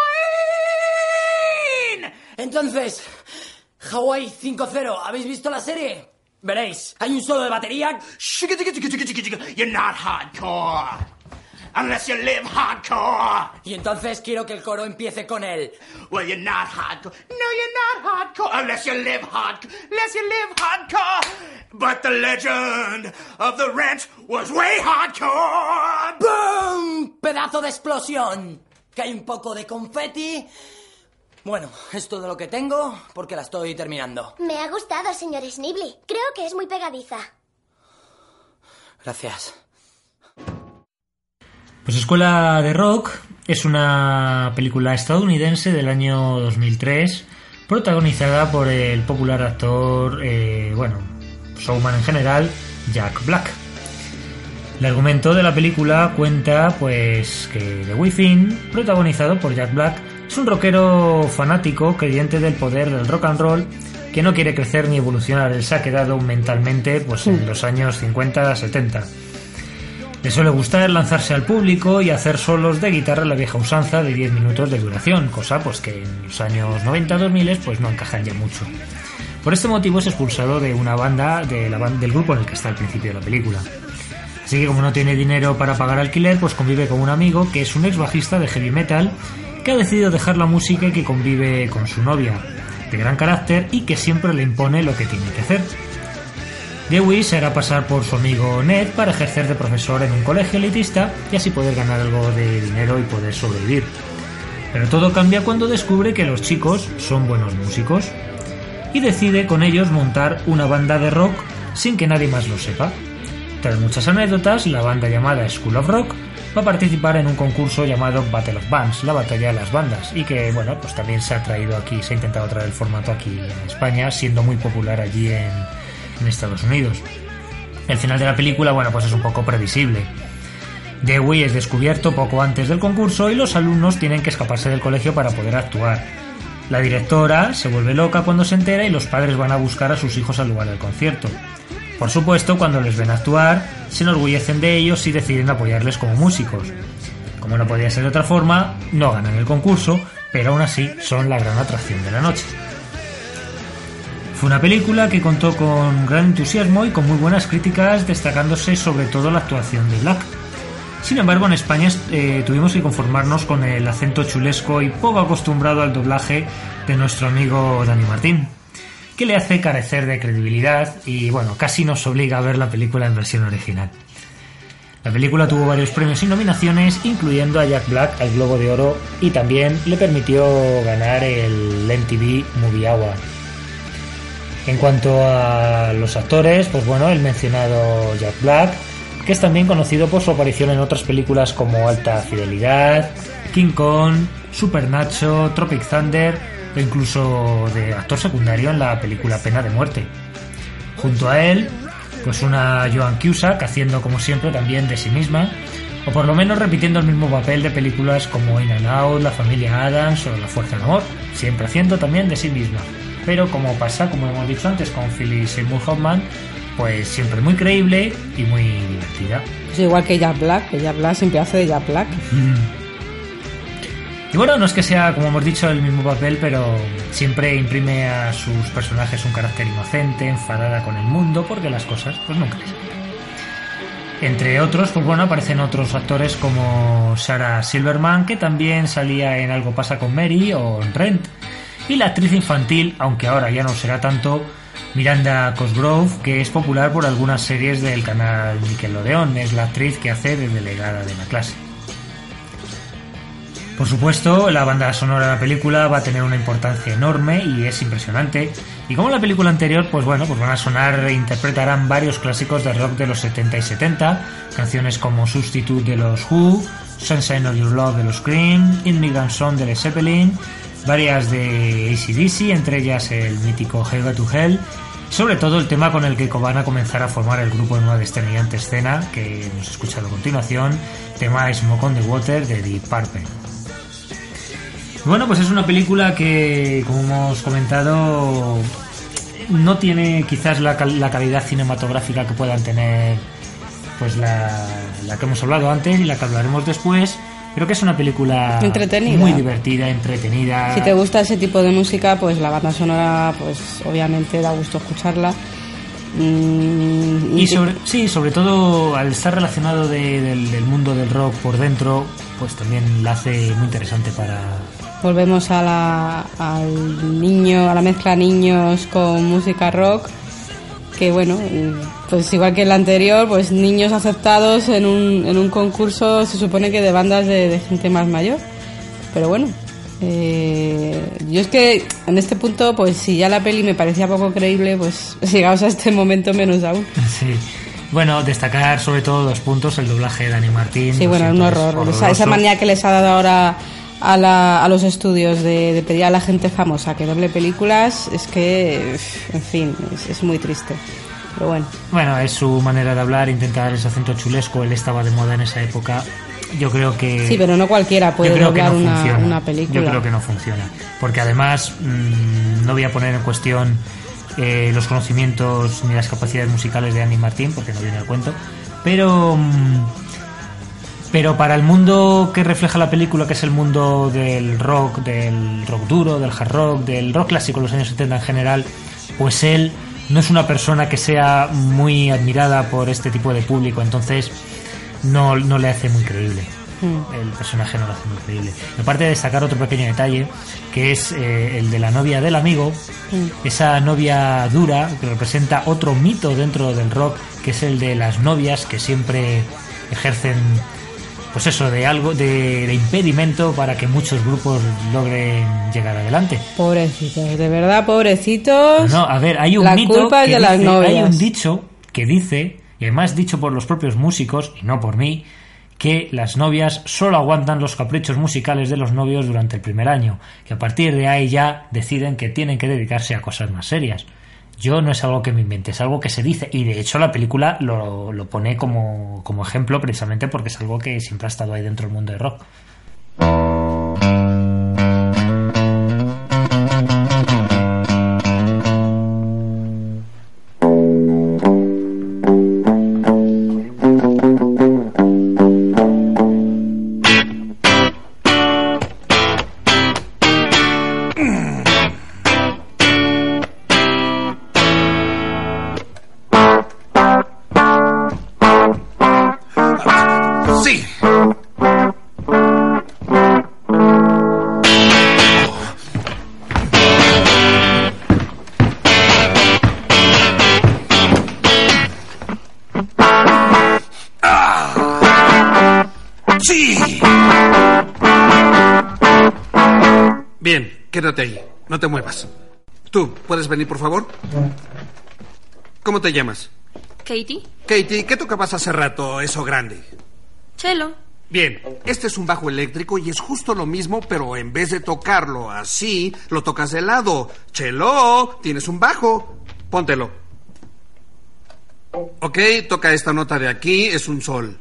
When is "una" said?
43.66-44.54, 80.74-80.95, 110.45-110.66, 154.48-154.60, 202.41-202.89, 256.21-256.36, 277.84-277.97, 285.49-285.66, 297.84-297.95, 358.78-359.18, 359.18-359.41, 380.32-380.47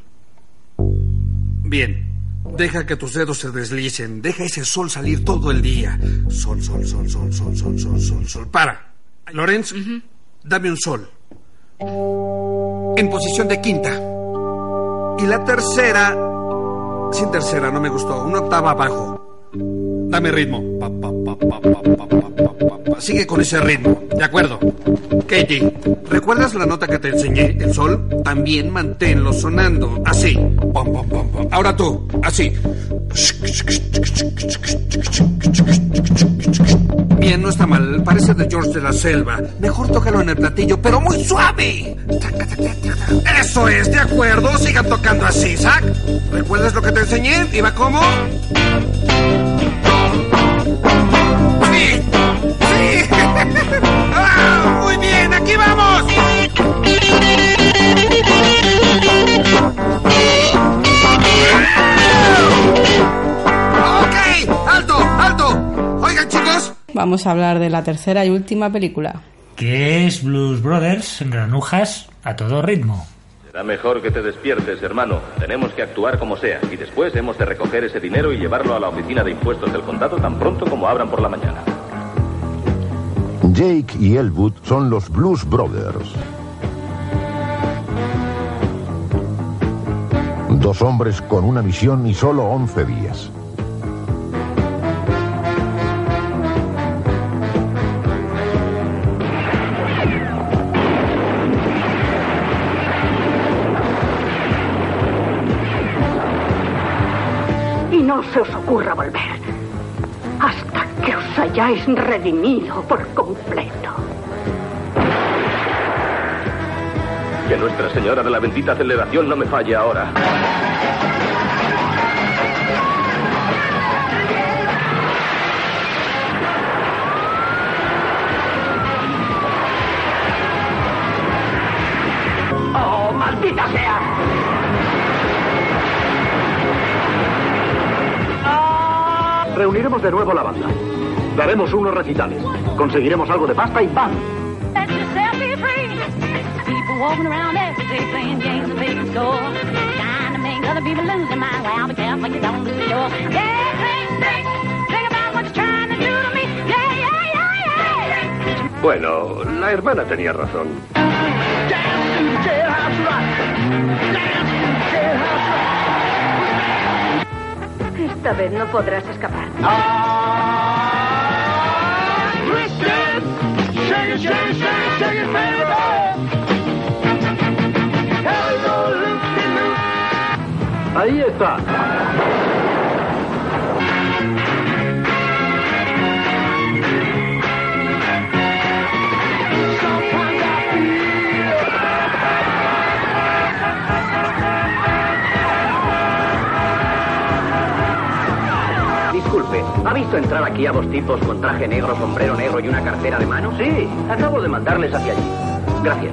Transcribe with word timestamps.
Bien, 0.76 2.11
deja 2.56 2.86
que 2.86 2.96
tus 2.96 3.14
dedos 3.14 3.38
se 3.38 3.50
deslicen, 3.50 4.22
deja 4.22 4.44
ese 4.44 4.64
sol 4.64 4.90
salir 4.90 5.24
todo 5.24 5.50
el 5.50 5.62
día. 5.62 5.98
Sol, 6.28 6.62
sol, 6.62 6.86
sol, 6.86 7.08
sol, 7.08 7.32
sol, 7.32 7.56
sol, 7.56 7.78
sol, 7.78 8.00
sol, 8.00 8.28
sol. 8.28 8.48
Para. 8.50 8.92
Lorenz, 9.32 9.74
dame 10.44 10.70
un 10.70 10.76
sol. 10.76 11.08
En 11.78 13.10
posición 13.10 13.48
de 13.48 13.60
quinta. 13.60 13.90
Y 15.18 15.26
la 15.26 15.44
tercera. 15.44 16.16
Sin 17.12 17.30
tercera, 17.30 17.70
no 17.70 17.80
me 17.80 17.88
gustó. 17.88 18.24
Una 18.24 18.40
octava 18.40 18.70
abajo. 18.72 19.50
Dame 19.52 20.30
ritmo. 20.30 20.78
Pa, 20.78 20.88
pa, 20.88 21.10
pa, 21.24 22.31
Sigue 23.02 23.26
con 23.26 23.40
ese 23.40 23.58
ritmo. 23.58 24.00
De 24.16 24.22
acuerdo. 24.22 24.60
Katie, 25.26 25.74
¿recuerdas 26.08 26.54
la 26.54 26.66
nota 26.66 26.86
que 26.86 27.00
te 27.00 27.08
enseñé? 27.08 27.56
El 27.58 27.74
sol. 27.74 28.08
También 28.22 28.70
manténlo 28.70 29.32
sonando. 29.32 30.00
Así. 30.06 30.34
Pam, 30.72 30.92
pam, 30.92 31.08
pam, 31.08 31.28
pam. 31.30 31.48
Ahora 31.50 31.74
tú. 31.74 32.06
Así. 32.22 32.52
Bien, 37.18 37.42
no 37.42 37.48
está 37.48 37.66
mal. 37.66 38.04
Parece 38.04 38.34
de 38.34 38.48
George 38.48 38.70
de 38.70 38.80
la 38.80 38.92
Selva. 38.92 39.40
Mejor 39.58 39.88
tócalo 39.88 40.20
en 40.20 40.28
el 40.28 40.36
platillo, 40.36 40.80
pero 40.80 41.00
muy 41.00 41.24
suave. 41.24 41.96
Eso 43.40 43.66
es, 43.66 43.90
de 43.90 43.98
acuerdo. 43.98 44.56
Sigan 44.58 44.88
tocando 44.88 45.26
así, 45.26 45.56
Zack. 45.56 45.82
¿Recuerdas 46.30 46.72
lo 46.72 46.80
que 46.80 46.92
te 46.92 47.00
enseñé? 47.00 47.48
¿Iba 47.52 47.74
cómo? 47.74 48.00
¡Ah, 54.14 54.80
¡Muy 54.82 54.96
bien! 54.98 55.32
¡Aquí 55.32 55.56
vamos! 55.56 56.02
¡Ok! 64.02 64.68
¡Alto! 64.68 64.94
¡Alto! 64.96 65.48
Oigan, 66.02 66.28
chicos. 66.28 66.72
Vamos 66.94 67.26
a 67.26 67.30
hablar 67.30 67.58
de 67.58 67.70
la 67.70 67.82
tercera 67.82 68.24
y 68.24 68.30
última 68.30 68.70
película. 68.70 69.22
Que 69.56 70.06
es 70.06 70.22
Blues 70.22 70.62
Brothers, 70.62 71.22
granujas 71.26 72.08
a 72.24 72.36
todo 72.36 72.62
ritmo. 72.62 73.06
Será 73.46 73.62
mejor 73.62 74.00
que 74.00 74.10
te 74.10 74.22
despiertes, 74.22 74.82
hermano. 74.82 75.20
Tenemos 75.38 75.72
que 75.72 75.82
actuar 75.82 76.18
como 76.18 76.36
sea. 76.36 76.58
Y 76.70 76.76
después 76.76 77.14
hemos 77.16 77.36
de 77.38 77.44
recoger 77.44 77.84
ese 77.84 78.00
dinero 78.00 78.32
y 78.32 78.38
llevarlo 78.38 78.74
a 78.74 78.80
la 78.80 78.88
oficina 78.88 79.22
de 79.22 79.32
impuestos 79.32 79.70
del 79.72 79.82
condado 79.82 80.16
tan 80.16 80.38
pronto 80.38 80.64
como 80.66 80.88
abran 80.88 81.08
por 81.10 81.20
la 81.20 81.28
mañana. 81.28 81.62
Jake 83.50 83.96
y 83.98 84.16
Elwood 84.16 84.52
son 84.62 84.88
los 84.88 85.10
Blues 85.10 85.44
Brothers. 85.44 86.12
Dos 90.60 90.80
hombres 90.80 91.20
con 91.22 91.44
una 91.44 91.60
misión 91.60 92.06
y 92.06 92.14
solo 92.14 92.44
11 92.44 92.84
días. 92.84 93.30
Os 111.52 111.58
hayáis 111.58 111.84
redimido 111.86 112.82
por 112.82 113.06
completo. 113.08 113.90
Que 117.46 117.56
Nuestra 117.58 117.90
Señora 117.90 118.22
de 118.22 118.30
la 118.30 118.38
bendita 118.38 118.72
aceleración 118.72 119.28
no 119.28 119.36
me 119.36 119.44
falle 119.44 119.76
ahora. 119.76 120.10
¡Oh, 132.74 133.12
maldita 133.12 133.68
sea! 133.68 134.00
Reuniremos 139.54 140.02
de 140.02 140.10
nuevo 140.10 140.32
la 140.32 140.42
banda. 140.42 141.01
Daremos 141.36 141.72
unos 141.72 141.94
recitales. 141.94 142.42
Conseguiremos 142.76 143.28
algo 143.30 143.46
de 143.46 143.54
pasta 143.54 143.82
y 143.82 143.86
¡pam! 143.88 144.10
Let 144.74 144.88
yourself 144.90 145.38
be 145.38 145.56
free. 145.56 145.88
People 146.66 146.98
walking 147.00 147.26
around 147.26 147.56
every 147.56 147.86
day 147.88 148.04
playing 148.10 148.38
games 148.40 148.70
and 148.70 148.78
making 148.78 149.12
score. 149.12 149.40
Trying 149.96 150.34
to 150.34 150.38
make 150.38 150.62
other 150.68 150.82
people 150.82 151.04
lose 151.04 151.28
their 151.28 151.38
mind. 151.38 151.62
Well, 151.64 151.88
be 151.88 151.94
careful 151.94 152.28
you 152.28 152.40
don't 152.40 152.64
lose 152.64 152.88
yours. 152.88 153.12
Yeah, 153.30 153.72
drink, 153.80 154.20
drink. 154.20 154.46
Think 154.88 155.08
about 155.10 155.34
what 155.34 155.44
you're 155.44 155.54
trying 155.54 155.88
to 155.88 155.96
do 155.96 156.12
to 156.12 156.30
me. 156.34 156.42
Yeah, 156.68 156.92
yeah, 157.00 157.34
yeah, 157.34 158.08
yeah. 158.12 158.80
Bueno, 158.82 159.42
la 159.58 159.72
hermana 159.72 160.04
tenía 160.04 160.32
razón. 160.32 160.68
Esta 167.98 168.32
vez 168.34 168.52
no 168.52 168.66
podrás 168.66 169.04
escapar. 169.08 169.48
Ahí 180.94 181.20
está. 181.20 181.71
¿Ha 199.84 199.92
visto 199.94 200.16
entrar 200.16 200.44
aquí 200.44 200.66
a 200.66 200.72
dos 200.72 200.88
tipos 200.90 201.20
con 201.20 201.40
traje 201.40 201.68
negro, 201.68 201.96
sombrero 201.96 202.34
negro 202.36 202.60
y 202.60 202.68
una 202.68 202.82
cartera 202.82 203.18
de 203.18 203.26
mano? 203.26 203.52
Sí, 203.58 203.88
acabo 204.10 204.40
de 204.40 204.48
mandarles 204.48 204.94
hacia 204.94 205.12
allí. 205.12 205.22
Gracias. 205.82 206.12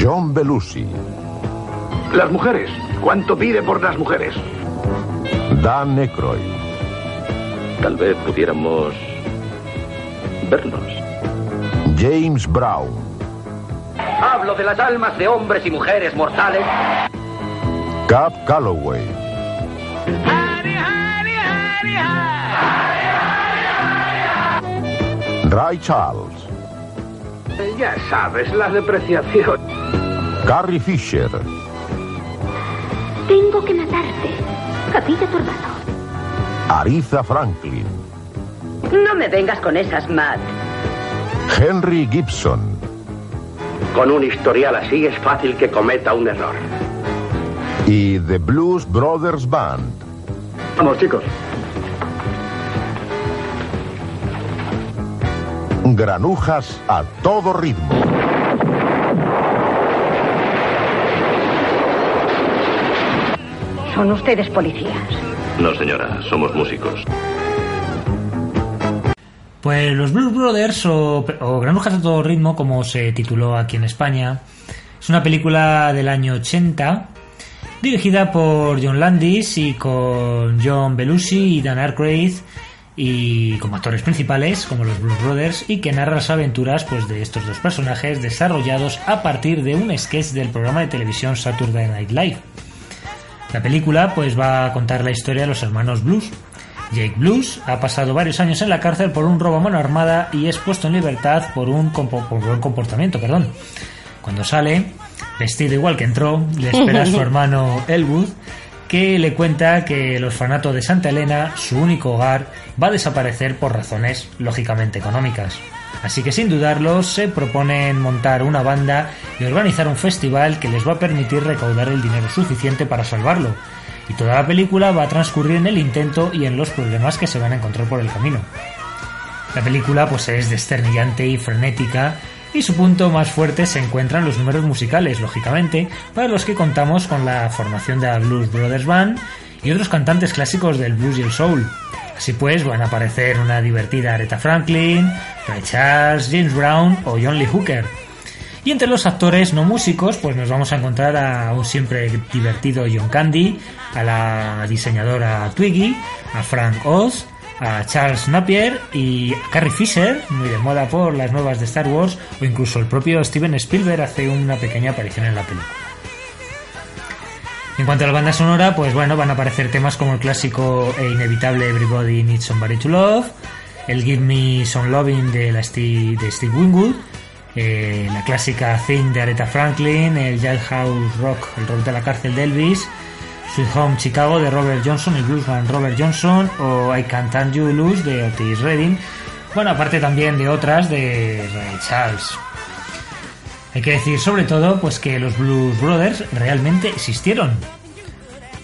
John 0.00 0.32
Belushi, 0.32 0.86
Las 2.14 2.30
mujeres. 2.32 2.70
¿Cuánto 3.02 3.36
pide 3.36 3.62
por 3.62 3.82
las 3.82 3.96
mujeres? 3.98 4.34
Dan 5.62 5.98
Aykroyd, 5.98 6.40
Tal 7.82 7.96
vez 7.96 8.16
pudiéramos 8.26 8.94
vernos. 10.50 10.82
James 11.98 12.46
Brown, 12.46 12.88
Hablo 14.20 14.54
de 14.54 14.64
las 14.64 14.78
almas 14.78 15.16
de 15.18 15.28
hombres 15.28 15.64
y 15.66 15.70
mujeres 15.70 16.14
mortales. 16.14 16.62
Cap 18.08 18.32
Calloway, 18.46 19.06
Ray 25.50 25.78
Charles, 25.78 26.46
Ya 27.78 27.94
sabes, 28.08 28.52
la 28.54 28.68
depreciación. 28.70 29.60
Carrie 30.46 30.80
Fisher, 30.80 31.28
Tengo 33.28 33.64
que 33.64 33.74
matarte. 33.74 34.30
Capilla 34.92 35.26
tu 35.26 35.36
hermano. 35.36 35.70
Aretha 36.68 37.22
Franklin, 37.22 37.86
No 38.92 39.14
me 39.14 39.28
vengas 39.28 39.58
con 39.60 39.76
esas, 39.76 40.08
Matt. 40.08 40.38
Henry 41.58 42.08
Gibson, 42.10 42.69
Con 43.94 44.10
un 44.10 44.24
historial 44.24 44.76
así 44.76 45.06
es 45.06 45.18
fácil 45.18 45.56
que 45.56 45.68
cometa 45.70 46.14
un 46.14 46.28
error. 46.28 46.54
y 47.86 48.20
The 48.20 48.38
Blues 48.38 48.86
Brothers 48.90 49.48
Band. 49.48 49.92
Vamos, 50.76 50.96
chicos. 50.98 51.24
Granujas 55.84 56.80
a 56.88 57.02
todo 57.22 57.52
ritmo. 57.52 57.88
Son 63.94 64.12
ustedes 64.12 64.48
policías. 64.50 64.94
No, 65.58 65.74
señora, 65.74 66.20
somos 66.28 66.54
músicos. 66.54 67.04
Pues 69.62 69.92
los 69.92 70.12
Blues 70.12 70.34
Brothers 70.34 70.86
o, 70.86 71.24
o 71.40 71.60
Granujas 71.60 71.94
a 71.94 72.02
todo 72.02 72.22
ritmo, 72.22 72.56
como 72.56 72.82
se 72.82 73.12
tituló 73.12 73.56
aquí 73.56 73.76
en 73.76 73.84
España, 73.84 74.40
es 74.98 75.08
una 75.08 75.22
película 75.22 75.92
del 75.92 76.08
año 76.08 76.34
80 76.34 77.08
dirigida 77.82 78.30
por 78.30 78.82
John 78.82 79.00
Landis 79.00 79.58
y 79.58 79.74
con 79.74 80.60
John 80.62 80.96
Belushi 80.96 81.58
y 81.58 81.62
Dan 81.62 81.78
Aykroyd 81.78 82.32
y 82.96 83.56
como 83.58 83.76
actores 83.76 84.02
principales 84.02 84.66
como 84.66 84.84
los 84.84 85.00
Blues 85.00 85.22
Brothers 85.22 85.64
y 85.68 85.78
que 85.78 85.92
narra 85.92 86.16
las 86.16 86.28
aventuras 86.28 86.84
pues 86.84 87.08
de 87.08 87.22
estos 87.22 87.46
dos 87.46 87.58
personajes 87.58 88.20
desarrollados 88.20 89.00
a 89.06 89.22
partir 89.22 89.62
de 89.62 89.74
un 89.74 89.96
sketch 89.96 90.32
del 90.32 90.50
programa 90.50 90.80
de 90.80 90.88
televisión 90.88 91.36
Saturday 91.36 91.88
Night 91.88 92.10
Live. 92.10 92.36
La 93.52 93.62
película 93.62 94.14
pues 94.14 94.38
va 94.38 94.66
a 94.66 94.72
contar 94.72 95.02
la 95.02 95.10
historia 95.10 95.42
de 95.42 95.48
los 95.48 95.62
hermanos 95.62 96.04
Blues. 96.04 96.30
Jake 96.92 97.14
Blues 97.16 97.60
ha 97.66 97.78
pasado 97.78 98.14
varios 98.14 98.40
años 98.40 98.60
en 98.62 98.68
la 98.68 98.80
cárcel 98.80 99.12
por 99.12 99.24
un 99.24 99.38
robo 99.38 99.56
a 99.56 99.60
mano 99.60 99.78
armada 99.78 100.28
y 100.32 100.46
es 100.46 100.58
puesto 100.58 100.88
en 100.88 100.94
libertad 100.94 101.44
por 101.54 101.68
un 101.68 101.90
por 101.92 102.40
buen 102.40 102.60
comportamiento, 102.60 103.20
perdón. 103.20 103.48
Cuando 104.20 104.44
sale, 104.44 104.86
vestido 105.38 105.74
igual 105.74 105.96
que 105.96 106.04
entró, 106.04 106.44
le 106.58 106.70
espera 106.70 107.02
a 107.02 107.06
su 107.06 107.20
hermano 107.20 107.84
Elwood, 107.86 108.28
que 108.88 109.18
le 109.18 109.34
cuenta 109.34 109.84
que 109.84 110.16
el 110.16 110.24
orfanato 110.24 110.72
de 110.72 110.82
Santa 110.82 111.10
Elena, 111.10 111.52
su 111.56 111.78
único 111.78 112.14
hogar, 112.14 112.48
va 112.82 112.88
a 112.88 112.90
desaparecer 112.90 113.56
por 113.56 113.72
razones 113.72 114.28
lógicamente 114.38 114.98
económicas. 114.98 115.58
Así 116.02 116.22
que 116.22 116.32
sin 116.32 116.48
dudarlo 116.48 117.02
se 117.02 117.28
proponen 117.28 118.00
montar 118.00 118.42
una 118.42 118.62
banda 118.62 119.10
y 119.38 119.44
organizar 119.44 119.86
un 119.86 119.96
festival 119.96 120.58
que 120.58 120.68
les 120.68 120.86
va 120.86 120.94
a 120.94 120.98
permitir 120.98 121.44
recaudar 121.44 121.88
el 121.88 122.02
dinero 122.02 122.28
suficiente 122.30 122.86
para 122.86 123.04
salvarlo. 123.04 123.54
Y 124.10 124.12
toda 124.14 124.34
la 124.34 124.46
película 124.46 124.90
va 124.90 125.04
a 125.04 125.08
transcurrir 125.08 125.56
en 125.56 125.68
el 125.68 125.78
intento 125.78 126.32
y 126.34 126.44
en 126.44 126.56
los 126.56 126.70
problemas 126.70 127.16
que 127.16 127.28
se 127.28 127.38
van 127.38 127.52
a 127.52 127.56
encontrar 127.56 127.88
por 127.88 128.00
el 128.00 128.10
camino. 128.10 128.40
La 129.54 129.62
película 129.62 130.08
pues 130.08 130.28
es 130.28 130.50
desternillante 130.50 131.28
y 131.28 131.38
frenética 131.38 132.16
y 132.52 132.62
su 132.62 132.74
punto 132.74 133.08
más 133.10 133.30
fuerte 133.30 133.66
se 133.66 133.78
encuentra 133.78 134.18
en 134.18 134.24
los 134.24 134.36
números 134.36 134.64
musicales, 134.64 135.20
lógicamente, 135.20 135.88
para 136.12 136.26
los 136.26 136.44
que 136.44 136.56
contamos 136.56 137.06
con 137.06 137.24
la 137.24 137.50
formación 137.50 138.00
de 138.00 138.08
la 138.08 138.18
Blues 138.18 138.50
Brothers 138.50 138.84
Band 138.84 139.16
y 139.62 139.70
otros 139.70 139.88
cantantes 139.88 140.32
clásicos 140.32 140.76
del 140.76 140.94
blues 140.94 141.18
y 141.18 141.22
el 141.22 141.30
soul. 141.30 141.70
Así 142.16 142.32
pues, 142.32 142.64
van 142.64 142.82
a 142.82 142.86
aparecer 142.86 143.38
una 143.38 143.62
divertida 143.62 144.14
Aretha 144.14 144.38
Franklin, 144.38 145.08
Ray 145.46 145.62
Charles, 145.62 146.28
James 146.32 146.52
Brown 146.52 146.98
o 147.04 147.12
John 147.12 147.38
Lee 147.38 147.46
Hooker. 147.46 147.84
Y 148.64 148.70
entre 148.70 148.88
los 148.88 149.06
actores 149.06 149.54
no 149.54 149.64
músicos, 149.64 150.18
pues 150.18 150.36
nos 150.36 150.48
vamos 150.48 150.72
a 150.72 150.76
encontrar 150.76 151.16
a 151.16 151.52
un 151.54 151.64
siempre 151.64 152.10
divertido 152.32 152.84
John 152.92 153.08
Candy, 153.08 153.58
a 153.94 154.02
la 154.02 154.66
diseñadora 154.68 155.50
Twiggy, 155.54 155.96
a 156.34 156.42
Frank 156.42 156.84
Oz, 156.84 157.26
a 157.58 157.84
Charles 157.86 158.28
Napier 158.28 158.80
y 158.92 159.32
a 159.34 159.50
Carrie 159.50 159.70
Fisher, 159.70 160.22
muy 160.30 160.48
de 160.48 160.58
moda 160.58 160.88
por 160.88 161.14
las 161.14 161.32
nuevas 161.32 161.58
de 161.58 161.64
Star 161.64 161.88
Wars, 161.88 162.18
o 162.40 162.44
incluso 162.44 162.78
el 162.78 162.86
propio 162.86 163.22
Steven 163.24 163.54
Spielberg 163.54 164.02
hace 164.02 164.28
una 164.28 164.56
pequeña 164.56 164.90
aparición 164.90 165.26
en 165.26 165.34
la 165.34 165.42
película. 165.42 165.68
En 167.78 167.86
cuanto 167.86 168.04
a 168.04 168.08
la 168.08 168.12
banda 168.12 168.32
sonora, 168.34 168.76
pues 168.76 168.92
bueno, 168.92 169.16
van 169.16 169.30
a 169.30 169.32
aparecer 169.32 169.70
temas 169.70 169.96
como 169.96 170.12
el 170.12 170.18
clásico 170.18 170.94
e 170.98 171.08
inevitable 171.12 171.66
Everybody 171.66 172.22
Needs 172.22 172.44
Somebody 172.44 172.76
to 172.76 172.90
Love, 172.90 173.26
el 173.88 174.04
Give 174.04 174.20
Me 174.20 174.66
Some 174.66 174.90
Loving 174.90 175.32
de, 175.32 175.50
la 175.50 175.62
Steve, 175.62 176.18
de 176.20 176.30
Steve 176.30 176.54
Winwood, 176.54 176.94
eh, 177.56 178.08
la 178.12 178.22
clásica 178.24 178.80
Thing 178.86 179.12
de 179.12 179.22
Aretha 179.22 179.46
Franklin, 179.46 180.16
el 180.16 180.40
Jailhouse 180.40 181.16
Rock, 181.18 181.48
el 181.58 181.66
rock 181.66 181.84
de 181.84 181.92
la 181.92 182.00
cárcel 182.00 182.34
de 182.34 182.44
Elvis, 182.44 182.88
Sweet 183.54 183.76
Home 183.76 183.96
Chicago 183.96 184.38
de 184.38 184.50
Robert 184.50 184.82
Johnson, 184.84 185.16
el 185.16 185.24
bluesman 185.24 185.66
Robert 185.68 185.96
Johnson, 185.98 186.50
o 186.60 186.96
I 186.96 187.02
Can't 187.04 187.32
Turn 187.32 187.52
You 187.52 187.72
Loose 187.72 188.02
de 188.02 188.22
Otis 188.24 188.60
Redding, 188.60 188.98
Bueno, 189.54 189.70
aparte 189.70 189.98
también 189.98 190.38
de 190.38 190.48
otras 190.48 190.88
de 190.88 191.48
Ray 191.52 191.78
Charles. 191.88 192.30
Hay 193.74 193.82
que 193.82 193.92
decir 193.92 194.18
sobre 194.18 194.44
todo 194.44 194.80
pues 194.80 194.98
que 194.98 195.18
los 195.18 195.36
Blues 195.38 195.80
Brothers 195.80 196.24
realmente 196.32 196.88
existieron. 196.88 197.56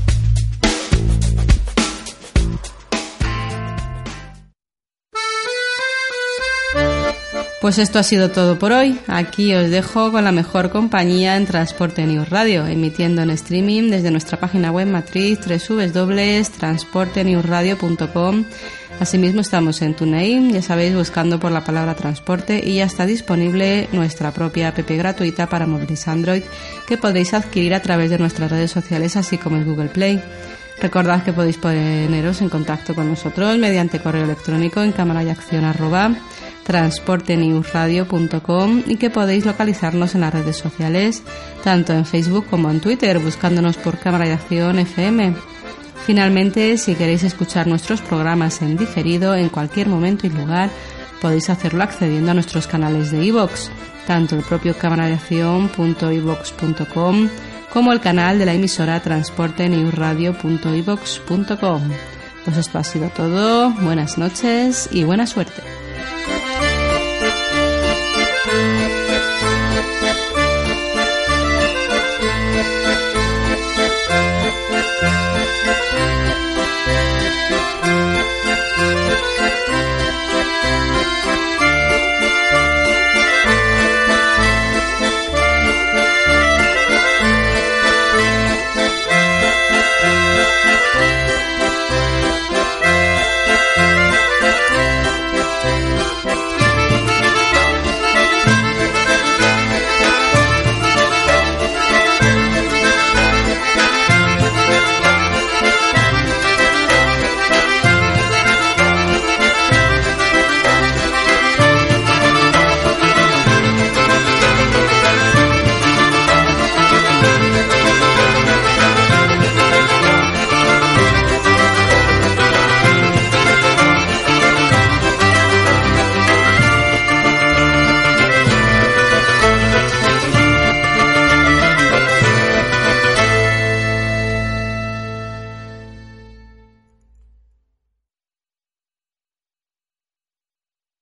Pues 7.62 7.78
esto 7.78 7.98
ha 8.00 8.02
sido 8.02 8.32
todo 8.32 8.58
por 8.58 8.72
hoy. 8.72 8.98
Aquí 9.06 9.54
os 9.54 9.70
dejo 9.70 10.10
con 10.10 10.24
la 10.24 10.32
mejor 10.32 10.70
compañía 10.70 11.36
en 11.36 11.46
Transporte 11.46 12.04
News 12.04 12.28
Radio, 12.28 12.66
emitiendo 12.66 13.22
en 13.22 13.30
streaming 13.30 13.88
desde 13.88 14.10
nuestra 14.10 14.40
página 14.40 14.72
web 14.72 14.88
matriz 14.88 15.38
www.transportenewsradio.com. 15.46 18.44
Asimismo 18.98 19.42
estamos 19.42 19.80
en 19.80 19.94
TuneIn, 19.94 20.52
ya 20.52 20.60
sabéis, 20.60 20.96
buscando 20.96 21.38
por 21.38 21.52
la 21.52 21.62
palabra 21.62 21.94
transporte 21.94 22.60
y 22.64 22.78
ya 22.78 22.86
está 22.86 23.06
disponible 23.06 23.88
nuestra 23.92 24.32
propia 24.32 24.70
app 24.70 24.80
gratuita 24.80 25.48
para 25.48 25.68
móviles 25.68 26.08
Android 26.08 26.42
que 26.88 26.98
podéis 26.98 27.32
adquirir 27.32 27.74
a 27.74 27.82
través 27.82 28.10
de 28.10 28.18
nuestras 28.18 28.50
redes 28.50 28.72
sociales 28.72 29.14
así 29.14 29.38
como 29.38 29.56
el 29.56 29.64
Google 29.64 29.90
Play. 29.90 30.20
Recordad 30.80 31.22
que 31.22 31.32
podéis 31.32 31.58
poneros 31.58 32.40
en 32.40 32.48
contacto 32.48 32.96
con 32.96 33.08
nosotros 33.08 33.56
mediante 33.56 34.00
correo 34.00 34.24
electrónico 34.24 34.82
en 34.82 34.90
cámara 34.90 35.22
y 35.22 35.30
acción 35.30 35.64
arroba 35.64 36.10
transportenewsradio.com 36.64 38.82
y 38.86 38.96
que 38.96 39.10
podéis 39.10 39.44
localizarnos 39.46 40.14
en 40.14 40.20
las 40.22 40.32
redes 40.32 40.56
sociales, 40.56 41.22
tanto 41.64 41.92
en 41.92 42.06
Facebook 42.06 42.46
como 42.48 42.70
en 42.70 42.78
Twitter, 42.80 43.18
buscándonos 43.18 43.76
por 43.76 43.98
Cámara 43.98 44.26
de 44.26 44.34
Acción 44.34 44.78
FM. 44.78 45.34
Finalmente, 46.06 46.78
si 46.78 46.94
queréis 46.94 47.22
escuchar 47.22 47.66
nuestros 47.66 48.00
programas 48.00 48.62
en 48.62 48.76
diferido 48.76 49.34
en 49.34 49.48
cualquier 49.48 49.88
momento 49.88 50.26
y 50.26 50.30
lugar, 50.30 50.70
podéis 51.20 51.50
hacerlo 51.50 51.82
accediendo 51.84 52.30
a 52.32 52.34
nuestros 52.34 52.66
canales 52.66 53.12
de 53.12 53.24
iVoox, 53.26 53.68
tanto 54.06 54.36
el 54.36 54.42
propio 54.42 54.76
cámaradeacción.ivox.com 54.76 57.28
como 57.72 57.92
el 57.92 58.00
canal 58.00 58.38
de 58.38 58.46
la 58.46 58.54
emisora 58.54 59.00
transportenewsradio.ivox.com. 59.00 61.82
Pues 62.44 62.56
esto 62.56 62.78
ha 62.78 62.84
sido 62.84 63.08
todo, 63.10 63.70
buenas 63.70 64.18
noches 64.18 64.88
y 64.90 65.04
buena 65.04 65.28
suerte. 65.28 65.62